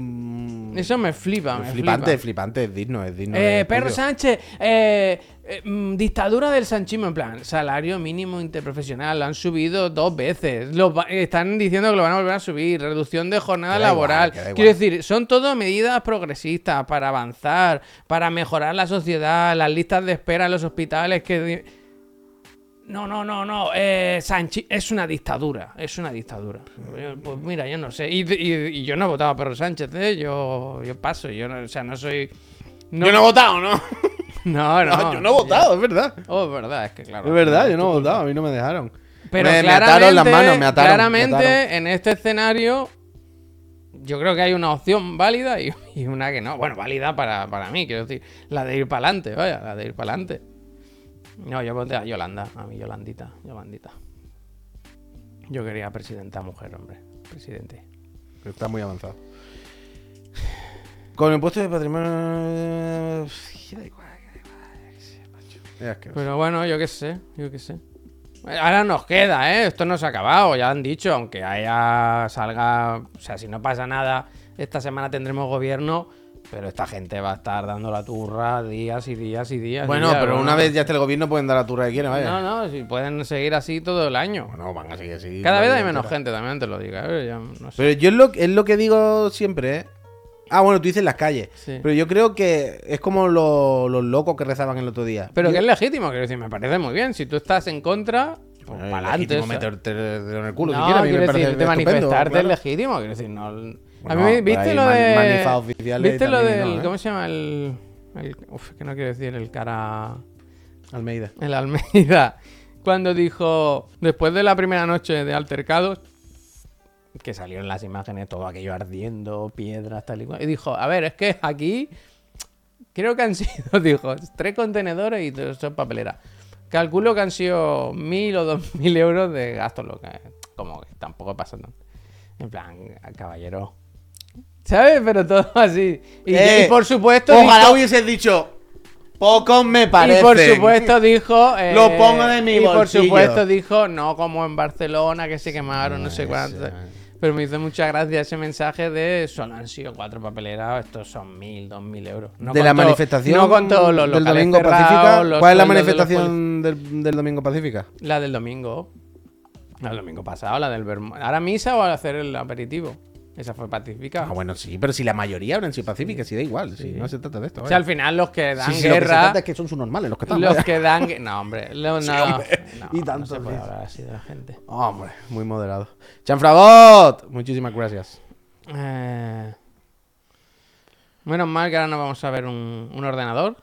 [0.75, 2.21] Eso me flipa, me flipante, flipa.
[2.21, 3.35] flipante, es digno, es digno.
[3.37, 3.89] Eh, Perro.
[3.89, 9.89] Sánchez, eh, eh, mm, dictadura del sanchismo, en plan, salario mínimo interprofesional, lo han subido
[9.89, 13.39] dos veces, lo va- están diciendo que lo van a volver a subir, reducción de
[13.39, 14.31] jornada laboral.
[14.35, 14.53] igual.
[14.53, 20.11] Quiero decir, son todo medidas progresistas para avanzar, para mejorar la sociedad, las listas de
[20.13, 21.81] espera en los hospitales que...
[22.87, 23.69] No, no, no, no.
[23.73, 25.73] Eh, Sanchi es una dictadura.
[25.77, 26.59] Es una dictadura.
[27.23, 28.09] Pues mira, yo no sé.
[28.09, 30.17] Y, y- y yo no he votado a Sánchez, ¿eh?
[30.17, 31.29] Yo, yo paso.
[31.29, 32.29] Yo no, o sea, no soy.
[32.91, 33.71] No, Yo no he votado, ¿no?
[34.45, 34.97] no, no.
[34.97, 36.13] No, yo no he votado, es verdad.
[36.27, 37.27] Oh, es verdad, es que claro.
[37.27, 38.91] Es verdad, yo no he votado, a mí no me dejaron.
[39.29, 40.89] Pero me, me ataron las manos, me ataron.
[40.89, 41.73] me claramente ataron.
[41.73, 42.89] en este escenario,
[43.93, 46.57] yo creo que hay una opción válida y, y una que no.
[46.57, 48.21] Bueno, válida para, para mí, quiero decir.
[48.49, 50.41] La de ir para adelante, vaya, la de ir para adelante.
[51.37, 53.91] No, yo voté a Yolanda, a mi Yolandita, Yolandita.
[55.49, 56.99] Yo quería presidenta mujer, hombre.
[57.29, 57.85] Presidente.
[58.45, 59.15] Está muy avanzado.
[61.21, 63.27] Con el impuesto de patrimonio.
[66.15, 67.77] Pero bueno, yo qué sé, yo qué sé.
[68.43, 69.67] Ahora nos queda, ¿eh?
[69.67, 73.61] Esto no se ha acabado, ya han dicho, aunque haya salga, o sea, si no
[73.61, 76.09] pasa nada, esta semana tendremos gobierno,
[76.49, 79.85] pero esta gente va a estar dando la turra días y días y días.
[79.85, 80.41] y Bueno, días, pero ¿no?
[80.41, 82.31] una vez ya esté el gobierno pueden dar la turra que quieren, vaya.
[82.31, 84.47] No, no, si pueden seguir así todo el año.
[84.47, 85.43] Bueno, van a seguir así.
[85.43, 86.97] Cada vez hay menos gente, también te lo digo.
[86.97, 87.27] ¿eh?
[87.27, 87.77] Ya no sé.
[87.77, 89.85] Pero yo es lo, es lo que digo siempre, ¿eh?
[90.51, 91.49] Ah, bueno, tú dices las calles.
[91.55, 91.79] Sí.
[91.81, 95.31] Pero yo creo que es como lo- los locos que rezaban el otro día.
[95.33, 97.13] Pero Yo- que es legítimo, quiero decir, me parece muy bien.
[97.13, 98.35] Si tú estás en contra,
[98.65, 99.41] pues Bueno, para adelante.
[99.47, 101.09] meterte en el culo no, si quieres.
[101.09, 102.37] quiero decir, de manifestarte claro.
[102.51, 103.47] es legítimo, quiero decir, no.
[103.47, 105.61] a mí, ¿viste lo de.
[105.99, 106.59] ¿Viste lo del.
[106.75, 106.83] ¿no, eh?
[106.83, 107.25] ¿Cómo se llama?
[107.25, 107.73] El.
[108.17, 110.17] el- uf, que no quiero decir el cara.
[110.91, 111.31] Almeida.
[111.39, 112.37] El Almeida.
[112.83, 113.87] Cuando dijo.
[114.01, 115.99] Después de la primera noche de altercados.
[117.23, 120.41] Que salieron las imágenes, todo aquello ardiendo, piedras, tal y cual.
[120.41, 121.89] Y dijo: A ver, es que aquí.
[122.93, 126.15] Creo que han sido, dijo, tres contenedores y dos papeleras.
[126.69, 130.21] Calculo que han sido mil o dos mil euros de gastos locales.
[130.55, 131.77] Como que tampoco pasa tanto.
[132.39, 132.77] En plan,
[133.17, 133.73] caballero.
[134.63, 135.01] ¿Sabes?
[135.03, 136.01] Pero todo así.
[136.25, 137.33] Y, Eh, y por supuesto.
[137.37, 138.57] Ojalá dijo- hubieses dicho.
[139.19, 140.19] Pocos me parecen.
[140.19, 141.57] y por supuesto dijo.
[141.57, 145.53] eh, Lo pongo de mi Y por supuesto dijo, no como en Barcelona que se
[145.53, 146.69] quemaron, no sé cuánto.
[147.21, 151.37] Pero me hizo mucha gracia ese mensaje de solo han sido cuatro papeleras, estos son
[151.39, 152.31] mil, dos mil euros.
[152.39, 155.23] No de la todo- manifestación no con todos los del domingo cerrados, pacífica.
[155.23, 157.85] los ¿Cuál es la sueldos de los manifestación del, del domingo pacífica?
[157.99, 158.91] La del domingo.
[159.81, 161.15] La del domingo pasado, la del Bermú.
[161.15, 162.95] ¿Ahora misa o al hacer el aperitivo?
[163.37, 164.25] Esa fue pacífica.
[164.29, 166.75] Ah, bueno, sí, pero si la mayoría habrán sido pacíficas, sí da igual.
[166.77, 167.63] sí, no se trata de esto.
[167.63, 169.21] o sea, al final los que dan Sí, sí, lo que se guerra.
[169.21, 170.41] trata es que son sus normales los que están.
[170.41, 170.63] los vaya.
[170.63, 171.07] que dan.
[171.23, 171.73] No, hombre.
[171.73, 172.47] lo- no, hombre.
[172.79, 173.63] no, Y no tanto, se puede sí.
[173.63, 174.59] hablar así de la gente.
[174.67, 175.87] Hombre, muy moderado.
[176.25, 178.21] Chanfrabot, muchísimas gracias.
[178.67, 179.53] Eh,
[181.23, 183.55] Menos mal que ahora no vamos a ver un, un ordenador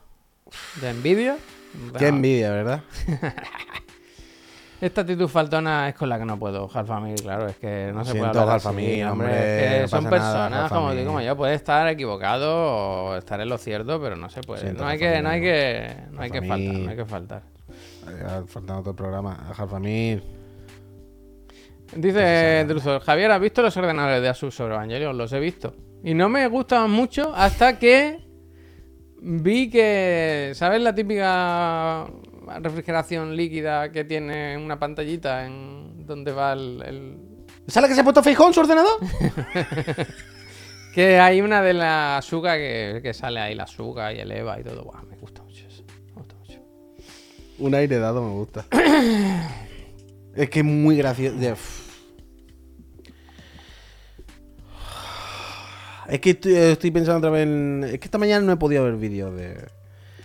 [0.81, 1.37] de Nvidia.
[1.99, 2.83] Qué envidia, ¿verdad?
[4.81, 8.12] Esta actitud faltona es con la que no puedo, Halfamil, claro, es que no se
[8.12, 11.55] Siento, puede hablar así, hombre, es que no son nada, personas como, como yo, puede
[11.55, 14.61] estar equivocado o estar en lo cierto, pero no se puede.
[14.61, 17.43] Siento, no hay que, no hay que, no hay que faltar, no hay que faltar.
[18.26, 19.35] Ha faltado otro programa.
[19.57, 20.22] Jalfamil.
[21.97, 25.16] Dice Druzor, Javier, ¿has visto los ordenadores de Asus sobre Evangelion?
[25.16, 25.74] Los he visto.
[26.05, 28.20] Y no me gustaban mucho hasta que
[29.20, 32.07] vi que, ¿sabes la típica
[32.61, 36.82] refrigeración líquida que tiene una pantallita en donde va el...
[36.86, 37.18] el-
[37.66, 38.99] ¿Sale que se ha puesto Feijón su ordenador?
[40.94, 44.59] Que hay una de la Asuka que, que sale ahí, la Asuka y el Eva
[44.59, 44.82] y todo.
[44.84, 45.84] Buah, me gusta mucho eso.
[46.07, 46.61] Me gusta mucho.
[47.59, 48.64] Un aire dado me gusta.
[50.34, 51.36] es que es muy gracioso.
[56.09, 57.84] Es que estoy, estoy pensando otra vez en...
[57.84, 59.57] Es que esta mañana no he podido ver vídeos de,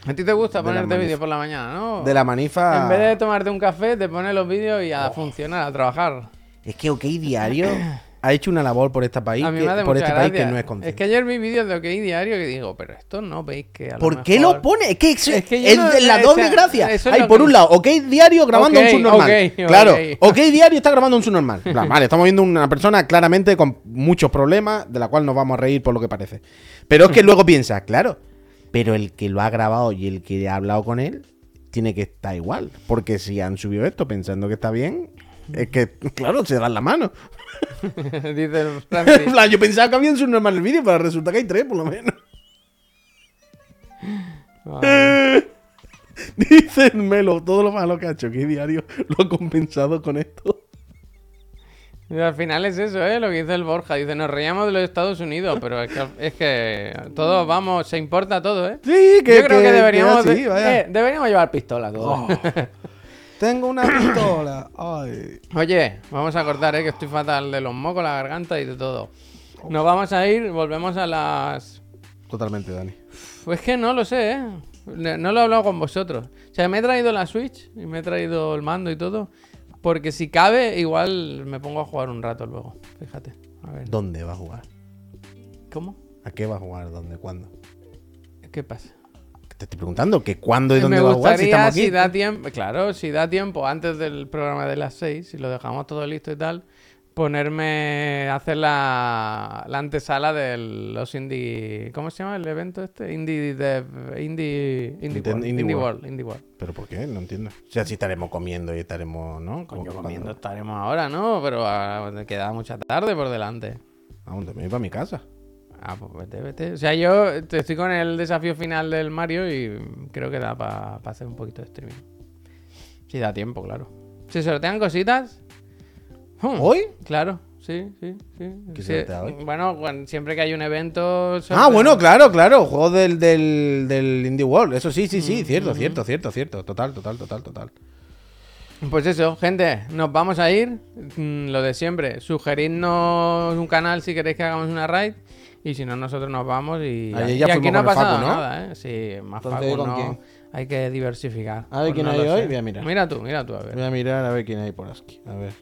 [0.05, 2.03] ¿A ti te gusta De ponerte vídeos por la mañana, no?
[2.03, 2.83] de la manifa.
[2.83, 6.29] En vez de tomarte un café, te pones los vídeos y a funcionar, a trabajar.
[6.63, 7.67] Es que OK Diario
[8.21, 10.63] ha hecho una labor por este país, que, por este país que no es Es
[10.65, 10.95] consciente.
[10.95, 13.93] que ayer vi vídeos de OK Diario que digo, pero esto no veis que a
[13.93, 14.91] lo ¿Por qué lo pone?
[14.91, 16.91] Es que es, Es que es no- la o doble sea, gracia.
[16.91, 19.51] eso es Hay por que- un lado, OK Diario grabando un subnormal.
[19.67, 19.99] claro, ok.
[20.19, 21.61] OK Diario está grabando un subnormal.
[21.61, 25.57] Plan, vale, estamos viendo una persona claramente con muchos problemas, de la cual nos vamos
[25.57, 26.41] a reír por lo que parece.
[26.89, 28.19] Pero es que luego piensa, claro,
[28.73, 31.27] pero el que lo ha grabado y el que ha hablado con él
[31.69, 32.71] tiene que estar igual.
[32.87, 35.11] Porque si han subido esto pensando que está bien,
[35.53, 37.11] es que, claro, se dan la mano.
[37.83, 41.37] Dice el plan, yo pensaba que había un subnormal en el vídeo, pero resulta que
[41.37, 42.15] hay tres, por lo menos.
[44.65, 45.49] Vale.
[46.35, 50.17] Dice el Melo, todo lo malo que ha hecho, que diario lo ha compensado con
[50.17, 50.62] esto.
[52.09, 53.19] Y al final es eso, ¿eh?
[53.19, 53.95] Lo que dice el Borja.
[53.95, 57.97] Dice, nos reíamos de los Estados Unidos, pero es que, es que todos, vamos, se
[57.97, 58.79] importa todo, ¿eh?
[58.83, 60.81] Sí, que Yo creo que, deberíamos, así, vaya.
[60.81, 62.27] eh, deberíamos llevar pistola todos.
[63.39, 64.69] Tengo una pistola.
[64.77, 65.39] Ay.
[65.55, 66.83] Oye, vamos a cortar, ¿eh?
[66.83, 69.09] Que estoy fatal de los mocos, la garganta y de todo.
[69.69, 71.81] Nos vamos a ir, volvemos a las...
[72.29, 72.93] Totalmente, Dani.
[73.45, 74.47] Pues que no lo sé, ¿eh?
[74.85, 76.27] No lo he hablado con vosotros.
[76.27, 79.29] O sea, me he traído la Switch y me he traído el mando y todo.
[79.83, 82.77] Porque si cabe, igual me pongo a jugar un rato luego.
[82.99, 83.33] Fíjate.
[83.63, 83.89] A ver.
[83.89, 84.61] ¿Dónde va a jugar?
[85.71, 85.97] ¿Cómo?
[86.23, 86.89] ¿A qué va a jugar?
[86.89, 87.17] ¿Dónde?
[87.17, 87.51] ¿Cuándo?
[88.49, 88.95] ¿Qué pasa?
[89.57, 91.81] Te estoy preguntando que cuándo y dónde me va a jugar si estamos aquí.
[91.81, 95.49] si da tiempo, claro, si da tiempo antes del programa de las 6, si lo
[95.49, 96.63] dejamos todo listo y tal,
[97.13, 103.13] ponerme a hacer la, la antesala de los indie, ¿cómo se llama el evento este?
[103.13, 103.85] Indie Dev,
[104.19, 105.95] Indie, indie, Nintendo- World, Indie indie World.
[105.97, 106.43] World, Indie World.
[106.57, 107.05] ¿Pero por qué?
[107.07, 107.49] No entiendo.
[107.51, 109.67] O sea, si estaremos comiendo y estaremos, ¿no?
[109.67, 111.39] Coño, comiendo cuando- estaremos ahora, ¿no?
[111.43, 113.77] Pero ah, queda mucha tarde por delante.
[114.25, 115.21] Aún te me voy para mi casa.
[115.81, 116.71] Ah, pues vete, vete.
[116.73, 120.95] O sea, yo estoy con el desafío final del Mario y creo que da para
[121.03, 121.95] hacer un poquito de streaming.
[123.07, 123.91] Si da tiempo, claro.
[124.29, 125.42] Si sortean cositas.
[126.43, 126.57] ¡Hum!
[126.61, 126.81] ¿Hoy?
[127.05, 127.39] Claro.
[127.59, 128.45] Sí, sí, sí.
[128.75, 129.31] ¿Qué Sí, se hoy?
[129.45, 131.39] Bueno, siempre que hay un evento.
[131.49, 132.65] Ah, bueno, claro, claro.
[132.65, 134.73] Juegos del, del, del Indie World.
[134.75, 135.45] Eso sí, sí, sí.
[135.45, 136.65] Cierto, cierto, cierto, cierto.
[136.65, 137.71] Total, total, total, total.
[138.91, 140.77] Pues eso, gente, nos vamos a ir.
[141.15, 145.13] Mm, Lo de siempre, sugeridnos un canal si queréis que hagamos una raid.
[145.63, 148.27] Y si no, nosotros nos vamos y, Ayer y ya aquí no ha pasado Facu,
[148.27, 148.35] ¿no?
[148.35, 148.75] nada, ¿eh?
[148.75, 149.95] Sí, más Entonces, Facu ¿con no.
[149.95, 150.19] quién?
[150.51, 151.67] Hay que diversificar.
[151.71, 152.85] A ver Pues quién no hay hoy, voy a mirar.
[152.85, 153.75] Mira tú, mira tú, a ver.
[153.75, 155.21] Voy a mirar a ver quién hay por aquí.
[155.25, 155.53] A ver.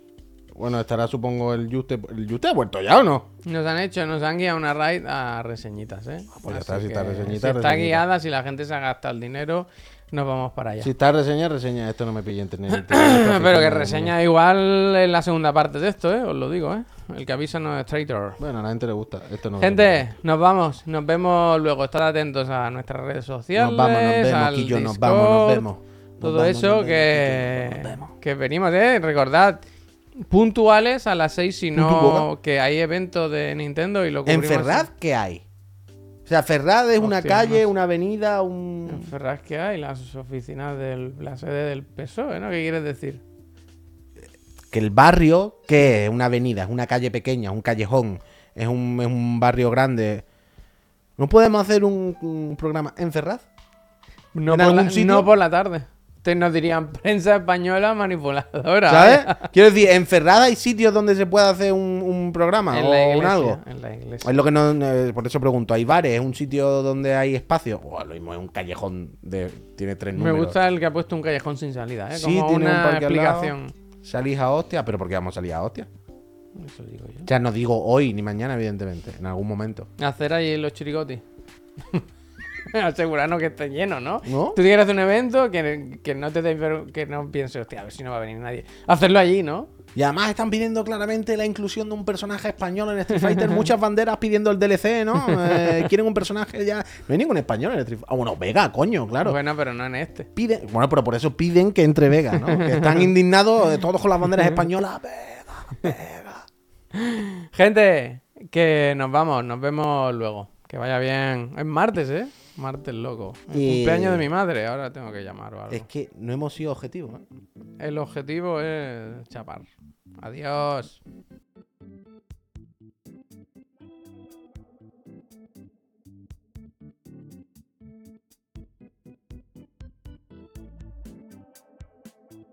[0.61, 1.99] Bueno, estará supongo el Juste.
[2.15, 3.25] ¿El Juste ha vuelto ya o no?
[3.45, 6.23] Nos han hecho, nos han guiado una raid a reseñitas, ¿eh?
[6.43, 7.75] pues ya está, si está reseñita, Si está reseñita.
[7.75, 9.65] guiada, si la gente se ha gastado el dinero,
[10.11, 10.83] nos vamos para allá.
[10.83, 11.89] Si está reseña, reseña.
[11.89, 12.85] Esto no me pilla internet.
[12.87, 16.21] Pero que reseña igual en la segunda parte de esto, ¿eh?
[16.21, 16.83] Os lo digo, ¿eh?
[17.17, 18.35] El que avisa no es traitor.
[18.37, 19.19] Bueno, a la gente le gusta.
[19.31, 20.85] Esto no Gente, nos vamos.
[20.85, 21.85] Nos vemos luego.
[21.85, 23.69] Estad atentos a nuestras redes sociales.
[23.69, 25.77] Nos vamos, nos vemos, al Quillo, nos vamos, nos Discord, vemos.
[25.77, 28.09] Nos Todo vamos, eso nos vemos, que, Quillo, nos vemos.
[28.21, 28.99] que venimos, ¿eh?
[29.01, 29.59] Recordad,
[30.29, 32.41] puntuales a las 6 si ¿Tú, tu no boca?
[32.41, 34.47] que hay evento de Nintendo y lo ¿En cubrimos.
[34.47, 35.43] Ferraz qué hay?
[36.23, 37.65] O sea, Ferraz es una calle, no sé.
[37.65, 39.03] una avenida, En un...
[39.09, 42.49] Ferraz que hay las oficinas de la sede del PSOE, ¿no?
[42.49, 43.19] ¿Qué quieres decir?
[44.71, 46.09] Que el barrio, ¿qué es?
[46.09, 48.19] Una avenida, es una calle pequeña, un callejón,
[48.55, 50.23] es un, es un barrio grande.
[51.17, 53.41] ¿No podemos hacer un, un programa en Ferraz?
[54.33, 55.83] No, ¿En por la, no por la tarde.
[56.21, 58.91] Te nos dirían prensa española manipuladora.
[58.91, 59.19] ¿Sabes?
[59.51, 62.91] Quiero decir, ¿en Ferraz hay sitios donde se pueda hacer un, un programa En o
[62.93, 63.59] la un algo?
[63.65, 64.29] En la iglesia.
[64.29, 66.13] Es lo que no, eh, por eso pregunto, ¿hay bares?
[66.13, 67.79] ¿Es un sitio donde hay espacio?
[67.79, 70.45] Buah, lo mismo es un callejón de tiene tres Me números.
[70.45, 72.17] gusta el que ha puesto un callejón sin salida, ¿eh?
[72.17, 72.97] Sí, Como tiene un una lado.
[72.97, 73.73] explicación.
[74.03, 75.87] Salís a hostia, pero ¿por qué vamos a salir a hostia?
[76.65, 77.23] Eso digo yo.
[77.23, 79.87] O sea, no digo hoy ni mañana, evidentemente, en algún momento.
[80.03, 81.19] Hacer ahí los chirigotis.
[82.73, 84.21] Asegurarnos que esté lleno, ¿no?
[84.27, 84.53] ¿No?
[84.55, 87.83] Tú quieres hacer un evento que, que no te ver- que no pienses, hostia, a
[87.83, 88.65] ver si no va a venir nadie.
[88.87, 89.67] Hacerlo allí, ¿no?
[89.93, 93.49] Y además están pidiendo claramente la inclusión de un personaje español en Street Fighter.
[93.51, 95.25] Muchas banderas pidiendo el DLC, ¿no?
[95.27, 96.77] Eh, quieren un personaje ya.
[96.77, 98.13] No hay ningún español en Street Fighter.
[98.13, 99.31] Ah, bueno, Vega, coño, claro.
[99.31, 100.23] Bueno, pero no en este.
[100.23, 102.57] Piden, bueno, pero por eso piden que entre Vega, ¿no?
[102.57, 105.01] Que están indignados eh, todos con las banderas españolas.
[105.01, 106.45] Vega, Vega.
[107.51, 110.49] Gente, que nos vamos, nos vemos luego.
[110.67, 111.51] Que vaya bien.
[111.57, 112.27] Es martes, ¿eh?
[112.57, 113.33] Martes loco.
[113.53, 115.71] El Y- cumpleaños de mi madre, ahora tengo que llamar o algo.
[115.75, 117.25] Es que no hemos sido objetivos, ¿eh?
[117.79, 119.61] El objetivo es chapar.
[120.21, 121.01] Adiós.